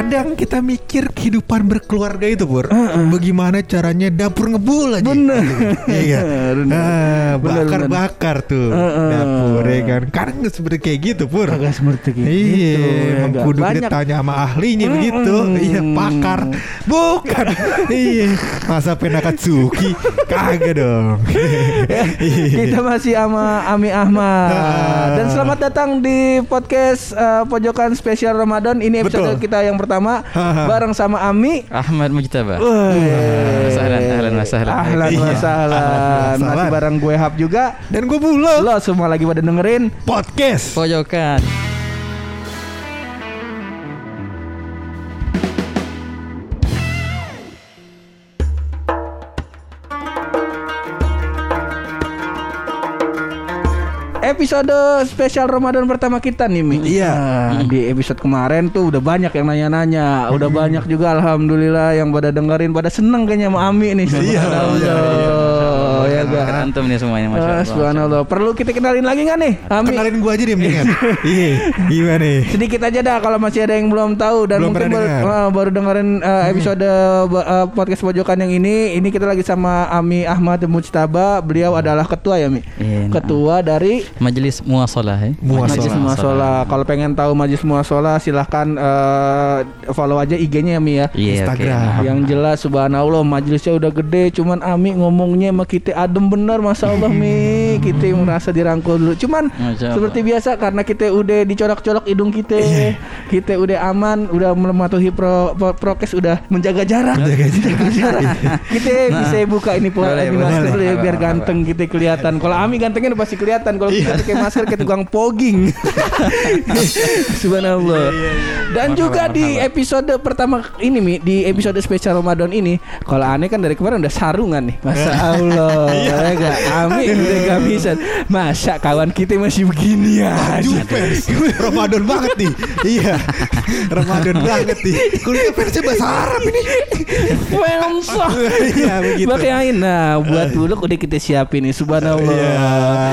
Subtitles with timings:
[0.00, 2.72] Kadang kita mikir kehidupan berkeluarga itu Pur
[3.12, 5.44] Bagaimana caranya dapur ngebul aja Bener.
[5.84, 6.20] Iya
[6.56, 6.72] Bener.
[6.72, 9.08] Ah, Bakar-bakar tuh Heeh.
[9.12, 12.24] Dapur ya kan Kadang nggak seperti kayak gitu Pur Agak seperti gitu.
[12.32, 13.44] Iya, ya emang gak?
[13.44, 15.36] kudu ditanya sama ahlinya begitu.
[15.60, 16.40] Iya, pakar.
[16.88, 17.46] Bukan.
[17.92, 18.26] iya,
[18.64, 19.92] masa Penakatsuki
[20.24, 21.20] kagak dong.
[21.28, 22.56] Iya.
[22.64, 25.12] Kita masih sama Ami Ahmad Ah.
[25.12, 29.44] Dan selamat datang di podcast eh, Pojokan Spesial Ramadan Ini episode Betul.
[29.44, 30.22] kita yang pertama Ah.
[30.70, 32.62] Bareng sama Ami Ahmad Mujtaba.
[33.70, 34.72] Sahlan, ahlan wa sahlan.
[34.72, 35.20] Ahlan Iya.
[35.20, 35.82] wa sahlan.
[35.82, 39.90] Ahlan wa Masih bareng gue Hap juga Dan gue bulo Lo semua lagi pada dengerin
[40.04, 40.76] podcast.
[40.76, 41.40] Pojokan.
[54.40, 54.72] Episode
[55.04, 57.12] spesial Ramadan pertama kita nih Mi Iya.
[57.12, 62.32] Nah, Di episode kemarin tuh udah banyak yang nanya-nanya Udah banyak juga Alhamdulillah yang pada
[62.32, 64.76] dengerin Pada seneng kayaknya sama Ami nih Iya, Subhanallah.
[64.80, 65.59] iya, iya.
[66.30, 67.66] Ya kan antum nih semuanya masya Ah, Allah.
[67.66, 70.86] Subhanallah Perlu kita kenalin lagi nggak nih Ami Kenalin gue aja deh mendingan.
[71.20, 71.50] Iya,
[71.86, 72.38] gimana nih?
[72.48, 75.70] Sedikit aja dah kalau masih ada yang belum tahu dan Belum mungkin baru, ah, baru
[75.70, 78.96] dengerin uh, episode uh, podcast pojokan yang ini.
[78.96, 81.40] Ini kita lagi sama Ami Ahmad Mujtaba.
[81.40, 82.60] Beliau adalah ketua ya Mi.
[82.76, 83.20] Iya, nah.
[83.20, 85.32] Ketua dari Majelis muasalah ya.
[85.38, 85.68] Muasalah.
[85.70, 86.56] Majlis Muasalah.
[86.66, 89.58] Kalau pengen tahu Majlis Muasalah silahkan uh,
[89.92, 91.06] follow aja IG-nya ya Mi ya.
[91.12, 91.36] Iya, oke.
[91.44, 91.78] Instagram.
[91.80, 96.90] Nah, Yang jelas subhanallah majelisnya udah gede Cuman Ami ngomongnya sama kita adem bener Masya
[96.90, 97.48] Allah Mi.
[97.80, 99.14] Kita merasa dirangkul dulu.
[99.14, 102.58] Cuman Masya seperti biasa Karena kita udah dicolok-colok hidung kita
[103.26, 107.16] Kita udah aman Udah mematuhi pro, pro- prokes Udah menjaga jarak.
[107.16, 107.46] Menjaga
[107.96, 108.22] jarak.
[108.66, 110.44] Kita bisa buka ini po- Boleh, ini boleh.
[110.44, 112.32] masker dulu ya Boleh, Biar boleh, ganteng kita kelihatan.
[112.36, 113.72] Kalau Ami gantengnya udah pasti kelihatan.
[113.76, 115.70] Kalau kita pakai masker kita tukang pogging.
[117.40, 118.10] Subhanallah.
[118.70, 123.58] Dan juga di episode pertama ini Mi Di episode spesial Ramadan ini Kalau aneh kan
[123.58, 124.76] dari kemarin udah sarungan nih.
[124.80, 126.56] Masa Allah ya gak?
[126.74, 127.90] Ami udah gak bisa.
[128.26, 130.34] Masa kawan kita masih begini ya?
[131.58, 132.52] Ramadan banget nih.
[132.84, 133.14] Iya.
[133.90, 134.94] Ramadan banget nih.
[135.22, 136.62] Kuliah persnya bahasa Arab ini.
[137.50, 138.26] Wemsa
[138.60, 139.28] Iya begitu.
[139.28, 142.34] Makanya nah buat dulu udah kita siapin nih Subhanallah.
[142.34, 142.54] Iya,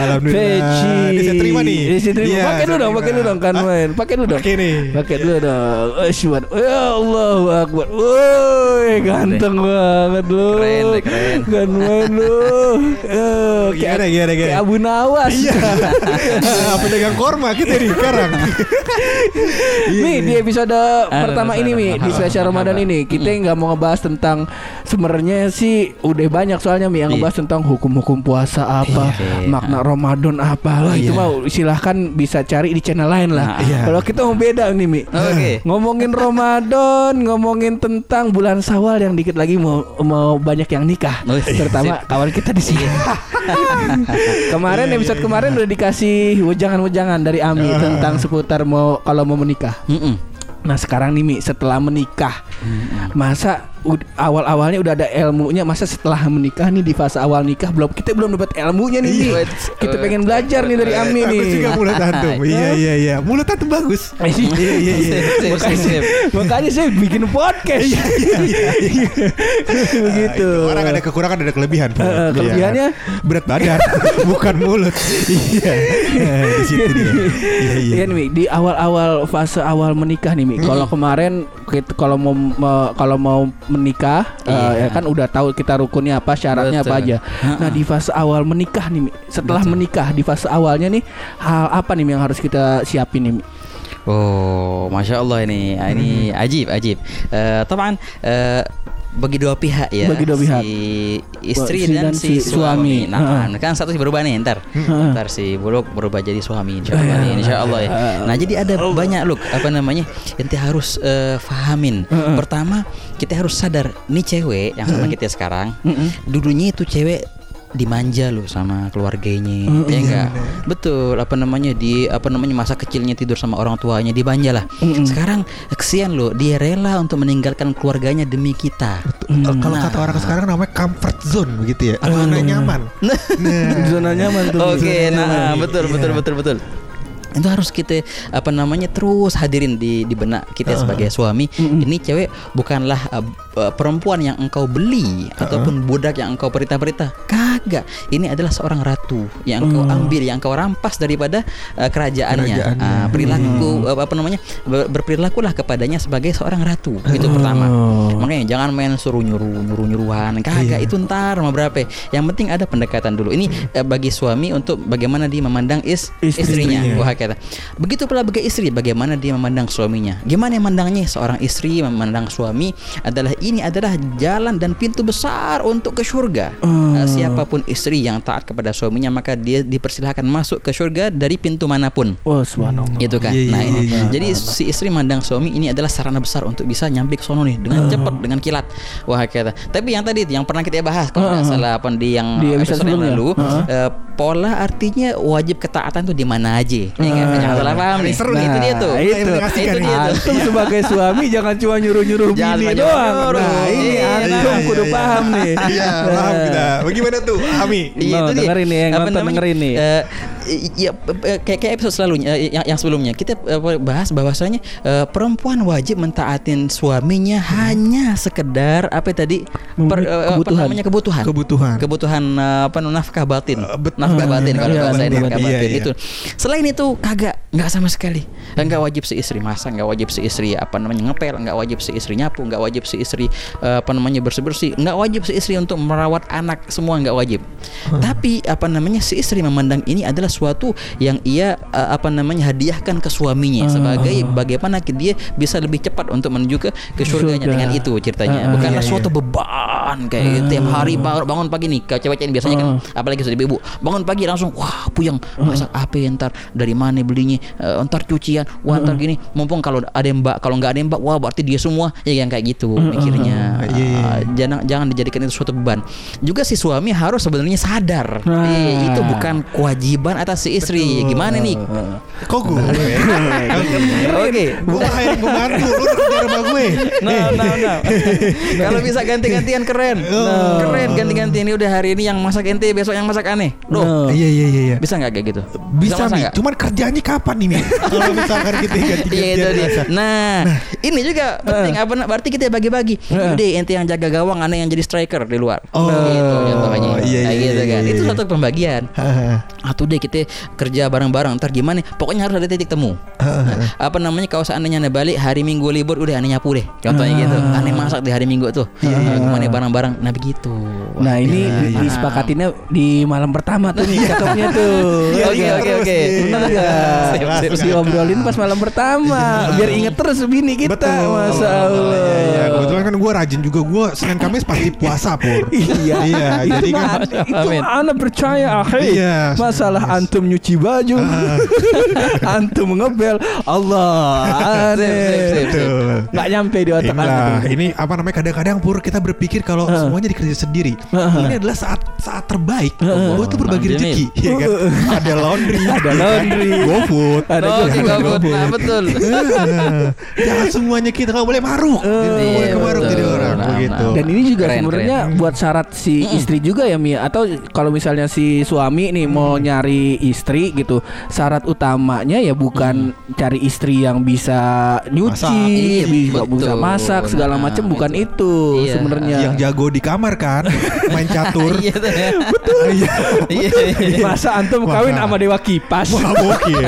[0.07, 0.37] Alhamdulillah.
[0.37, 1.79] Peci Ini saya terima nih.
[1.87, 2.33] Ini saya terima.
[2.33, 3.89] Iya, Pakai dulu dong Pakai dulu dong kan main.
[3.93, 4.41] Pakai dulu dong.
[4.41, 4.75] Pakai nih.
[4.93, 5.87] Pakai dulu dong.
[6.13, 7.87] Syukur Ya Allah Akbar.
[7.91, 11.39] Woi ganteng banget lu Keren keren.
[11.47, 12.35] Kan main lu
[12.97, 14.49] Eh, Gimana, gimana, gimana?
[14.49, 15.53] Kayak Abu Nawas Iya
[16.81, 18.31] Pedagang korma kita nih sekarang
[19.87, 20.41] Iya, Mi di iya.
[20.41, 24.47] episode pertama ada, ini Mi di spesial Ramadan ini kita nggak mau ngebahas tentang
[24.83, 27.19] sebenarnya sih udah banyak soalnya Mi yang Iya.
[27.19, 29.47] ngebahas tentang hukum-hukum puasa apa Iya.
[29.47, 31.17] makna Ramadan apa lah itu Iya.
[31.17, 33.57] mau silahkan bisa cari di channel lain lah.
[33.57, 33.79] Nah, iya.
[33.85, 35.01] Kalau kita mau beda nih Mi.
[35.07, 35.51] Oke.
[35.63, 41.23] Ngomongin Ramadan, ngomongin tentang bulan Sawal yang dikit lagi mau mau banyak yang nikah.
[41.25, 41.53] Oh, iya.
[41.55, 42.76] Terutama kawan kita di sini.
[44.53, 49.75] kemarin episode kemarin udah dikasih wejangan-wejangan dari Ami tentang seputar mau kalau mau menikah.
[49.87, 50.17] Mm-mm.
[50.67, 52.43] Nah sekarang nih Mi setelah menikah
[53.13, 53.76] Masa ud-
[54.17, 58.35] awal-awalnya udah ada ilmunya Masa setelah menikah nih di fase awal nikah belum Kita belum
[58.35, 59.11] dapat ilmunya nih.
[59.11, 59.41] Iya.
[59.79, 61.39] Kita pengen belajar nih dari Ami nih.
[61.39, 62.35] Bagus juga mulut antum.
[62.47, 63.15] Iya iya iya.
[63.19, 64.11] Mulut antum bagus.
[64.57, 65.17] Iya iya iya.
[65.37, 66.03] Sip, makanya, sip.
[66.33, 67.83] makanya saya bikin podcast.
[67.87, 69.09] Iya iya iya
[70.07, 71.89] Begitu Orang ada kekurangan ada kelebihan.
[71.95, 72.29] Eh, eh, Iya.
[72.33, 72.87] kelebihannya?
[73.23, 73.79] Berat badan
[74.25, 74.95] Bukan mulut.
[75.27, 75.71] Iya.
[76.17, 77.11] Eh, Di situ dia.
[77.11, 77.93] Iya iya.
[78.03, 80.55] Iya di awal-awal fase awal menikah nih Mi.
[80.61, 81.45] Kalau kemarin
[81.99, 82.33] kalau mau
[82.95, 83.41] kalau mau
[83.77, 84.87] menikah Iya.
[84.87, 87.03] ya kan udah tahu kita rukunnya apa, syaratnya apa Betul.
[87.05, 87.17] aja.
[87.61, 89.07] Nah, di fase awal menikah nih.
[89.29, 91.03] Setelah menikah di fase awalnya nih
[91.37, 93.33] hal apa nih yang harus kita siapin nih?
[94.07, 96.95] Oh, masya Allah ini, Ah, ini ajib, ajib.
[97.27, 98.63] Eh, taman eh,
[99.17, 100.07] bagi dua pihak ya.
[100.07, 100.61] Bagi dua pihak.
[100.61, 100.73] Si
[101.41, 103.09] istri Si dan, dan si, si suami.
[103.09, 103.49] suami.
[103.49, 104.61] Nah, kan satu sih berubah nih ntar.
[104.87, 107.89] Ntar si buluk berubah jadi suami insya Allah nih, insya Allah ya.
[108.23, 110.05] Nah, jadi ada banyak look apa namanya
[110.37, 112.05] yang kita harus eh, fahamin.
[112.37, 112.85] Pertama,
[113.17, 115.73] kita harus sadar nih cewek yang sama kita sekarang,
[116.29, 117.25] dulunya itu cewek
[117.71, 119.67] dimanja loh sama keluarganya.
[119.87, 120.29] Ya enggak?
[120.63, 121.15] betul.
[121.15, 124.65] Apa namanya di apa namanya masa kecilnya tidur sama orang tuanya dimanja lah.
[124.79, 129.03] Sekarang kesian loh dia rela untuk meninggalkan keluarganya demi kita.
[129.27, 131.95] Eh, Kalau kata orang sekarang namanya comfort zone begitu ya?
[131.99, 132.81] Zona nyaman?
[133.37, 133.85] Nah.
[133.87, 134.59] Zona nyaman tuh.
[134.73, 135.61] Oke, Zona nah nyaman.
[135.61, 135.93] betul Iya.
[135.93, 136.57] betul betul betul.
[137.35, 141.49] Itu harus kita apa namanya terus hadirin di di benak kita sebagai suami.
[141.57, 143.25] Ini cewek bukanlah uh,
[143.57, 147.11] uh, perempuan yang engkau beli ataupun budak yang engkau perintah-perintah.
[147.25, 147.83] Kagak.
[148.13, 151.43] Ini adalah seorang ratu yang engkau ambil yang engkau rampas daripada
[151.75, 152.55] uh, kerajaannya.
[152.55, 152.87] Kerajaannya.
[152.87, 157.01] Ah, perilaku uh, apa namanya ber- berperilakulah kepadanya sebagai seorang ratu.
[157.09, 157.67] Itu pertama.
[158.17, 160.79] Makanya jangan main suruh nyuruh nyuruh nyuruhan kagak.
[160.85, 161.83] Itu ntar sama berapa.
[162.13, 163.33] Yang penting ada pendekatan dulu.
[163.33, 166.43] Ini eh, bagi suami untuk bagaimana dia memandang is Istrinya.
[166.43, 166.79] istrinya.
[167.01, 167.35] Wah kata
[167.75, 172.71] begitu pula bagi istri bagaimana dia memandang suaminya gimana memandangnya seorang istri memandang suami
[173.01, 176.49] adalah ini adalah jalan dan pintu besar untuk ke surga
[176.87, 181.35] Eh, siapa pun istri yang taat kepada suaminya maka dia dipersilahkan masuk ke surga dari
[181.35, 182.97] pintu mana pun Oh subhanallah.
[182.97, 183.29] itu kan.
[183.29, 183.79] Iya, iya, nah, ini.
[183.83, 184.09] iya, iya.
[184.09, 187.57] jadi si istri mandang suami ini adalah sarana besar untuk bisa nyampe ke sono nih
[187.57, 188.65] dengan cepat, dengan kilat.
[189.03, 189.53] Wah kata.
[189.53, 192.81] Tapi yang tadi yang pernah kita bahas kalau nggak salah apa di yang Di episode
[192.81, 193.09] yang sebelumnya.
[193.13, 193.61] lalu, Heeh.
[193.67, 196.89] eh, pola artinya wajib ketaatan tuh di mana aja.
[197.09, 197.37] Ya kan?
[197.37, 198.13] Jangan salah paham nih.
[198.13, 198.47] seru Nah, nih.
[198.47, 198.93] itu dia tuh.
[198.93, 199.13] Itu.
[199.13, 199.31] Itu
[199.73, 199.79] nih.
[199.79, 200.13] dia tuh.
[200.13, 203.13] Antum sebagai suami jangan cuma nyuruh-nyuruh bini doang.
[203.17, 203.39] nyuruh.
[203.39, 204.59] Nah, ini Iya, antum nah.
[204.63, 205.51] kudu paham nih.
[205.67, 206.65] Iya, paham kita.
[206.87, 207.81] Bagaimana tuh, Ami?
[207.93, 208.39] Iya No, itu dia.
[208.43, 209.73] dengerin nih, yang nonton dengerin nih.
[210.75, 210.91] Ya
[211.43, 213.11] kayak kayak episode selalunya yang, yang sebelumnya.
[213.11, 219.43] Kita eh, bahas bahwasanya eh, perempuan wajib mentaatin suaminya hanya sekedar apa tadi
[219.75, 220.63] Memenuhi eh, kebutuhan.
[220.65, 221.23] namanya kebutuhan.
[221.23, 221.75] Kebutuhan.
[221.77, 222.23] kebutuhan
[222.67, 223.59] apa nafkah batin.
[223.61, 225.11] Eh, bet- nafkah ah, batin iya, kalau iya, bahasa batin.
[225.19, 225.79] nafkah Iya, batin iya.
[225.83, 225.91] itu.
[226.39, 228.23] Selain itu kagak nggak sama sekali.
[228.57, 231.91] Nggak wajib si istri masak nggak wajib si istri apa namanya ngepel nggak wajib si
[231.93, 233.29] istri nyapu nggak wajib si istri
[233.61, 237.41] apa namanya bersih bersih nggak wajib si istri untuk merawat anak semua nggak wajib.
[237.89, 243.01] Tapi apa namanya si istri memandang ini adalah suatu yang ia eh, apa namanya hadiahkan
[243.01, 247.53] ke suaminya sebagai bagaimana dia bisa lebih cepat untuk menuju ke ke surganya Surga.
[247.57, 248.39] dengan itu ceritanya.
[248.45, 248.91] Ah, bukanlah iya, iya.
[248.93, 253.57] suatu beban kayak tiap hari bangun, pagi nih kalau cewek-cewek biasanya kan apalagi sudah ibu
[253.81, 255.17] bangun pagi langsung wah puyeng.
[255.39, 256.31] Masak apa ya ntar?
[256.53, 257.39] Dari mana belinya?
[257.57, 258.45] Eh, ntar cucian.
[258.61, 259.17] Wah ntar gini.
[259.33, 261.89] Mumpung kalau ada mbak kalau nggak ada mbak wah berarti dia semua.
[262.03, 263.63] Ya yang kayak gitu mikirnya.
[263.73, 265.81] Iya, iya, Ah, jangan jangan dijadikan itu suatu beban.
[266.21, 268.21] Juga si suami harus sebenarnya sadar.
[268.23, 268.45] Nah.
[268.47, 271.55] Eh, itu bukan kewajiban atas si istri gimana nih
[272.27, 272.59] Kok gue?
[274.11, 276.65] oke Gue kayak pembantu, lu kerja rumah gue.
[276.99, 277.73] No, no, no.
[278.57, 280.01] Kalau bisa ganti-gantian keren.
[280.03, 280.59] Oh.
[280.59, 283.53] Keren ganti-gantian ini udah hari ini yang masak ente, besok yang masak aneh.
[283.69, 284.11] Loh, No.
[284.11, 284.75] Iya, iya, iya, iya.
[284.77, 285.41] bisa nggak kayak gitu?
[285.77, 286.19] Bisa, masak nih.
[286.27, 286.33] nggak?
[286.35, 287.57] Cuman kerjanya kapan nih, Mi?
[287.93, 289.63] Kalau misalkan kita Iya ganti-gantian dia.
[289.63, 289.85] masak.
[289.87, 290.35] Nah,
[290.81, 292.95] ini juga penting apa berarti kita bagi-bagi.
[293.07, 295.61] Udah ente yang jaga gawang, aneh yang jadi striker di luar.
[295.71, 296.35] Oh, gitu
[297.07, 297.81] iya, Kayak iya, gitu iya, kan.
[297.85, 298.09] iya, Itu iya.
[298.11, 298.81] satu pembagian.
[298.91, 299.35] Hahaha.
[299.63, 300.25] Atau deh kita
[300.55, 304.87] kerja bareng-bareng ntar gimana Pokoknya harus ada titik temu Nah, Apa namanya kalau seandainya anda
[304.87, 308.49] balik hari minggu libur Udah aneh nyapu deh Contohnya gitu Aneh masak di hari minggu
[308.49, 310.53] tuh Nah, Gimana bareng-bareng Nah begitu
[310.97, 311.79] Nah ini Iya, iya.
[311.79, 314.79] disepakatinnya di malam pertama tuh nih cakepnya tuh.
[315.11, 315.99] Iya, Oke iya, oke terus oke
[317.37, 317.65] sip, sip.
[317.67, 319.21] Diobrolin pas malam pertama
[319.53, 321.03] Biar inget terus bini kita Betul.
[321.07, 322.43] Masya Allah Iya, iya.
[322.49, 323.59] Kebetulan kan gue rajin juga.
[323.59, 325.49] Gue Senin Kamis pasti puasa, Pur.
[325.51, 327.59] Iya Iya, jadi kan Itu Amin.
[327.61, 329.35] mah ana percaya akhi Iya.
[329.35, 330.97] Masalah antum nyuci baju.
[332.37, 333.17] Antum ngebel.
[333.43, 334.29] Allah
[334.73, 335.49] Aneh.
[336.09, 337.67] Nggak nyampe di otak Inilah, antum ini.
[337.73, 340.73] apa namanya kadang-kadang pur kita berpikir kalau semuanya dikerja sendiri.
[340.93, 342.77] Ini adalah saat saat terbaik.
[342.79, 344.49] Buat tuh berbagi rezeki, ya kan?
[344.97, 346.49] Ada laundry, Ada laundry.
[346.63, 347.71] GoFood, Ada Oh, juga.
[347.71, 348.35] oke, ada GoFood.
[348.37, 348.83] Nah, betul.
[350.27, 352.91] Jangan semuanya kita nggak boleh maruk, nggak boleh Iya, ke maruk betul.
[352.93, 353.26] jadi orang
[353.57, 353.83] Nah, begitu.
[353.83, 353.93] nah.
[353.93, 358.05] Dan ini juga Keren, sebenarnya buat syarat si istri juga ya Mia Atau kalau misalnya
[358.05, 364.39] si suami nih mau nyari istri gitu Syarat utamanya ya bukan cari istri yang bisa
[364.87, 365.49] nyuci Masak.
[365.49, 366.37] Iya, Bisa betul.
[366.37, 368.05] bisa masak segala Nah, macam bukan itu.
[368.07, 368.73] itu Iya.
[368.73, 370.43] sebenarnya Yang jago di kamar kan,
[370.93, 371.53] main catur.
[371.57, 372.09] Iya ya.
[372.67, 372.91] Iya.
[373.27, 373.97] Iya.
[373.99, 376.63] Masa antum kawin sama dewa kipas Wah mungkin,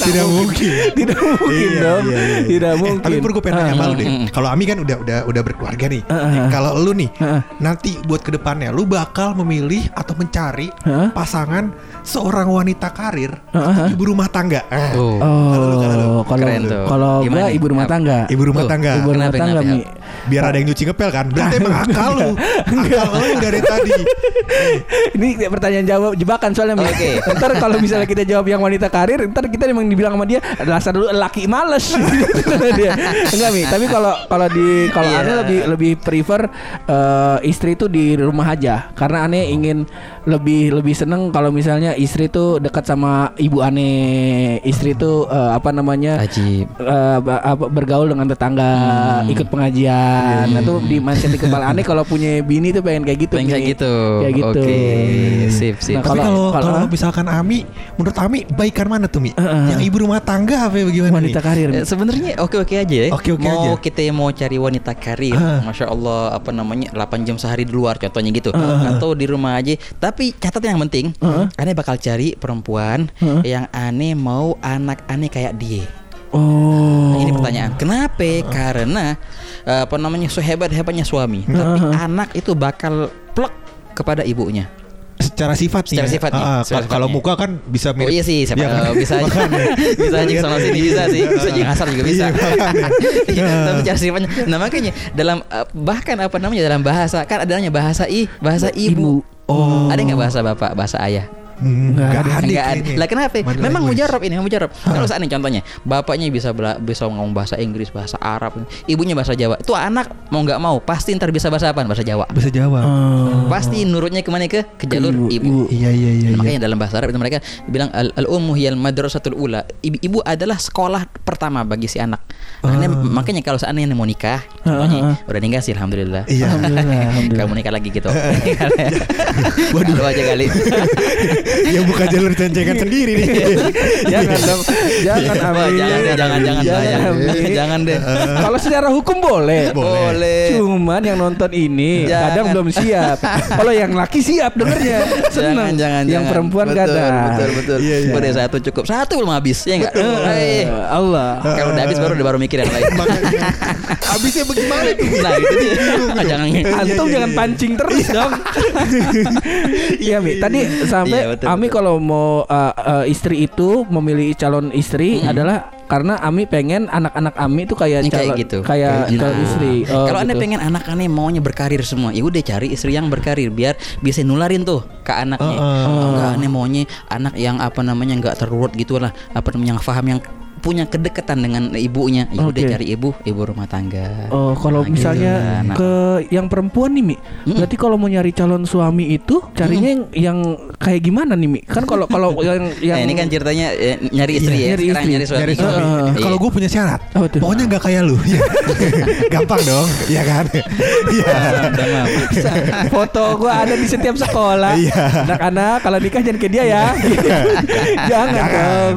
[0.00, 0.70] tidak mungkin.
[0.98, 2.38] Tidak mungkin Iya, dong iya, iya.
[2.44, 4.06] Tidak Eh, mungkin tapi pur gue pengen nanya sama lu deh.
[4.08, 4.26] Mm.
[4.30, 6.02] Kalau Ami kan udah udah udah berkeluarga nih.
[6.48, 7.10] Kalau lu nih,
[7.58, 11.10] nanti buat ke depannya, lu bakal memilih atau mencari Hah?
[11.12, 11.70] pasangan
[12.04, 14.64] seorang wanita karir atau ibu rumah tangga.
[14.94, 15.18] Tuh.
[15.20, 16.48] Oh, kalau
[16.88, 17.56] kalau nih?
[17.56, 18.18] ibu rumah tangga.
[18.28, 18.92] Ibu rumah Tuh, tangga.
[19.00, 19.80] Ibu rumah tangga Mi.
[20.28, 21.26] Biar ada yang nyuci ngepel kan.
[21.28, 22.30] Berarti emang akal lu.
[22.68, 23.92] Akal lu dari tadi.
[25.16, 26.76] Ini pertanyaan jawab jebakan soalnya.
[26.80, 27.20] Oke.
[27.20, 30.96] Ntar kalau misalnya kita jawab yang wanita karir, ntar kita memang dibilang sama dia dasar
[30.96, 31.92] dulu laki males.
[32.78, 32.92] dia.
[33.32, 36.50] Enggak Mi, tapi kalau kalau di kalau aneh lebih lebih prefer
[36.84, 39.86] eh, istri itu di rumah aja karena aneh ingin
[40.26, 44.58] lebih lebih seneng kalau misalnya istri itu dekat sama ibu aneh.
[44.60, 46.18] Istri itu eh, apa namanya?
[46.18, 46.66] Ajib.
[46.78, 48.72] apa, bergaul dengan tetangga,
[49.26, 50.46] ikut pengajian pernikahan.
[50.54, 53.34] Nah tuh di mindset di kepala aneh kalau punya bini tuh pengen kayak gitu.
[53.36, 53.92] Pengen kayak gitu.
[54.22, 54.60] Kayak gitu.
[54.60, 54.78] Oke,
[55.50, 55.94] sip sip.
[55.98, 57.58] Nah, Tapi Kalau- kalau kalau- kalau misalkan Ami,
[57.96, 59.30] menurut Ami baikan mana tuh Mi?
[59.32, 59.64] Heeh.
[59.76, 61.44] Yang ibu rumah tangga apa ya bagaimana Wanita nih?
[61.44, 61.68] karir.
[61.84, 63.08] Sebenarnya oke-oke aja ya.
[63.12, 63.80] Oke-oke mau aja.
[63.80, 65.60] kita mau cari wanita karir, Ah.
[65.64, 69.76] masya Allah apa namanya 8 jam sehari di luar contohnya gitu, atau di rumah aja.
[69.98, 71.06] Tapi catatan yang penting,
[71.56, 73.08] aneh bakal cari perempuan
[73.44, 75.84] yang aneh mau anak aneh kayak dia.
[76.28, 77.16] Oh.
[77.16, 77.72] Nah, ini pertanyaan.
[77.80, 78.44] Kenapa?
[78.52, 79.16] Karena
[79.64, 83.52] eh, apa namanya sehebat hebatnya suami, tapi anak itu bakal plek
[83.96, 84.68] kepada ibunya.
[85.18, 85.82] Secara sifat.
[85.86, 86.12] Secara ya?
[86.14, 88.10] sifatnya, Ah, secara Kalau muka kan bisa Oh mirip.
[88.10, 88.86] iya sih, siapa kan?
[88.86, 89.30] tahu bisa aja,
[89.98, 92.24] bisa aja sama sini bisa sih, bisa aja ngasar juga bisa.
[92.30, 92.86] Iya.
[93.38, 97.52] Iya, Tapi cara sifatnya, nah makanya dalam eh, bahkan apa namanya dalam bahasa kan ada
[97.52, 99.22] namanya bahasa i, bahasa ibu.
[99.46, 99.88] Oh.
[99.88, 101.24] Ada nggak bahasa bapak, bahasa ayah?
[101.58, 102.90] Hmm, Nggak nggak ada Enggak ada.
[102.94, 103.34] Lah kenapa?
[103.38, 103.98] Mother Memang language.
[103.98, 104.70] mujarab ini, mujarab.
[104.72, 108.54] Kalau seandainya contohnya, bapaknya bisa bela, bisa ngomong bahasa Inggris, bahasa Arab,
[108.86, 109.58] ibunya bahasa Jawa.
[109.58, 111.82] Itu anak mau nggak mau pasti ntar bisa bahasa apa?
[111.82, 112.30] Bahasa Jawa.
[112.30, 112.80] Bahasa Jawa.
[112.82, 113.50] Oh.
[113.50, 114.62] Pasti nurutnya ke mana ke?
[114.78, 115.46] Ke jalur ibu, ibu.
[115.46, 115.60] ibu.
[115.68, 116.28] Iya iya iya.
[116.32, 116.36] iya.
[116.38, 119.66] Makanya dalam bahasa Arab itu mereka bilang al, al ummu hiyal madrasatul ula.
[119.82, 122.22] Ibu, ibu adalah sekolah pertama bagi si anak.
[122.62, 126.22] Makanya, makanya kalau seandainya mau nikah, contohnya udah nikah sih alhamdulillah.
[126.30, 126.46] Iya.
[126.48, 126.84] Alhamdulillah.
[127.10, 127.44] alhamdulillah.
[127.44, 128.10] Kamu nikah lagi gitu.
[129.74, 130.46] Waduh aja kali.
[131.74, 133.28] Yang buka jalur cencengan sendiri nih.
[134.08, 134.62] jangan dong.
[135.04, 135.76] Jangan Amin.
[135.78, 137.12] jangan deh, jangan jangan Jangan.
[137.48, 137.98] Jangan deh.
[138.38, 139.62] Kalau secara hukum boleh.
[139.72, 140.42] Boleh.
[140.56, 142.24] Cuman yang nonton ini Jangan.
[142.32, 143.16] kadang belum siap.
[143.58, 144.98] Kalau yang laki siap dengernya.
[145.32, 145.56] Seneng.
[145.58, 146.30] Jangan jangan Yang jangan.
[146.32, 147.12] perempuan betul, kadang.
[147.12, 147.78] Betul betul.
[147.82, 148.12] Iya, iya.
[148.14, 148.84] Udah satu cukup.
[148.88, 149.94] Satu belum habis ya enggak?
[149.94, 151.40] Eh, Allah.
[151.42, 152.86] Kalau udah habis baru udah baru mikir yang lain.
[154.08, 155.08] Habisnya bagaimana tuh?
[155.20, 155.74] Nah, itu dia.
[156.24, 156.48] jangan
[156.80, 157.36] Antum iya, jangan iya.
[157.36, 158.32] pancing terus dong.
[159.98, 161.76] Iya Mi, tadi sampai Iya, betul, Ami betul.
[161.78, 167.64] kalau mau uh, uh, istri itu memilih calon istri adalah karena Ami pengen anak-anak Ami
[167.64, 168.58] itu kayak Yang kayak calon gitu.
[168.60, 169.74] kayak Nah, calon istri.
[169.88, 170.42] Oh, kalau anda gitu.
[170.44, 174.68] pengen anak aneh maunya berkarir semua, ya udah cari istri yang berkarir biar bisa nularin
[174.68, 175.56] tuh ke anaknya.
[175.56, 176.04] Heeh.
[176.12, 180.06] Enggak aneh maunya anak yang apa namanya nggak terurut gitu lah, apa namanya yang paham
[180.12, 180.20] yang
[180.58, 182.26] punya kedekatan dengan ibunya.
[182.28, 182.68] Ya udah Oke.
[182.68, 184.28] cari ibu, ibu rumah tangga.
[184.28, 185.64] Oh, kalau Nah, misalnya gitu.
[185.64, 185.90] Nah, ke
[186.28, 190.38] yang perempuan nih Mi, berarti kalau mau nyari calon suami itu carinya yang, yang
[190.74, 191.60] kayak gimana nih Mi?
[191.62, 194.68] Kan kalau kalau yang yang Nah, ini kan ceritanya eh, nyari istri Iya, ya.
[194.68, 195.12] nyari Sekarang istri.
[195.14, 195.42] nyari suami.
[195.54, 195.78] Suami.
[195.78, 196.02] Heeh.
[196.08, 196.20] Iya.
[196.20, 197.40] Kalau gue punya syarat, Apa tuh?
[197.40, 198.16] pokoknya nggak kayak lu.
[198.20, 198.40] Iya.
[199.34, 200.44] Gampang dong, iya kan?
[201.08, 201.36] Iya.
[202.88, 204.74] foto gua ada di setiap sekolah.
[204.74, 204.94] Iya.
[205.24, 206.84] Anak-anak kalau nikah jangan kayak dia ya.
[208.10, 208.94] jangan dong.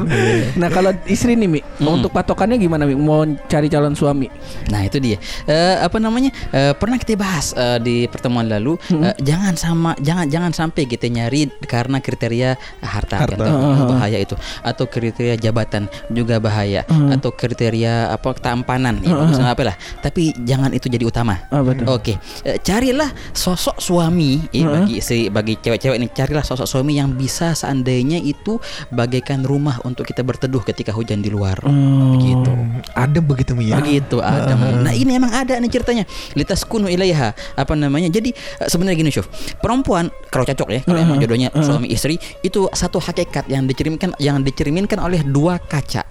[0.56, 2.96] Nah, kalau istri nih Mi, untuk patokannya gimana Mi?
[2.96, 4.32] Mau cari calon suami?
[4.72, 5.20] Nah itu dia.
[5.44, 6.32] Eh, apa namanya?
[6.48, 8.80] Eh, pernah kita bahas eh, di pertemuan lalu.
[8.88, 13.36] eh, jangan sama, jangan jangan sampai kita nyari karena kriteria harta, Harta.
[13.36, 13.52] contoh,
[13.92, 14.32] bahaya itu,
[14.62, 19.76] atau kriteria jabatan juga bahaya, atau kriteria apa ketampanan, ya, bagus apa lah.
[20.00, 21.36] Tapi jangan itu jadi utama.
[21.50, 21.84] Betul.
[21.90, 27.12] Oke, Eh, carilah sosok suami eh, bagi si bagi cewek-cewek ini carilah sosok suami yang
[27.12, 28.56] bisa seandainya itu
[28.88, 31.41] bagaikan rumah untuk kita berteduh ketika hujan di luar.
[32.14, 32.52] Begitu.
[32.92, 33.76] Ada begitu ya.
[33.78, 34.52] Begitu ada.
[34.78, 36.04] Nah, ini emang ada nih ceritanya.
[36.32, 37.32] Litas kunu ilaiha.
[37.54, 38.06] Apa namanya?
[38.06, 39.26] Jadi eh, sebenarnya gini, Syuf.
[39.58, 44.40] Perempuan kalau cocok ya, kalau emang jodohnya suami istri itu satu hakikat yang dicerminkan yang
[44.40, 46.04] dicerminkan oleh dua kaca.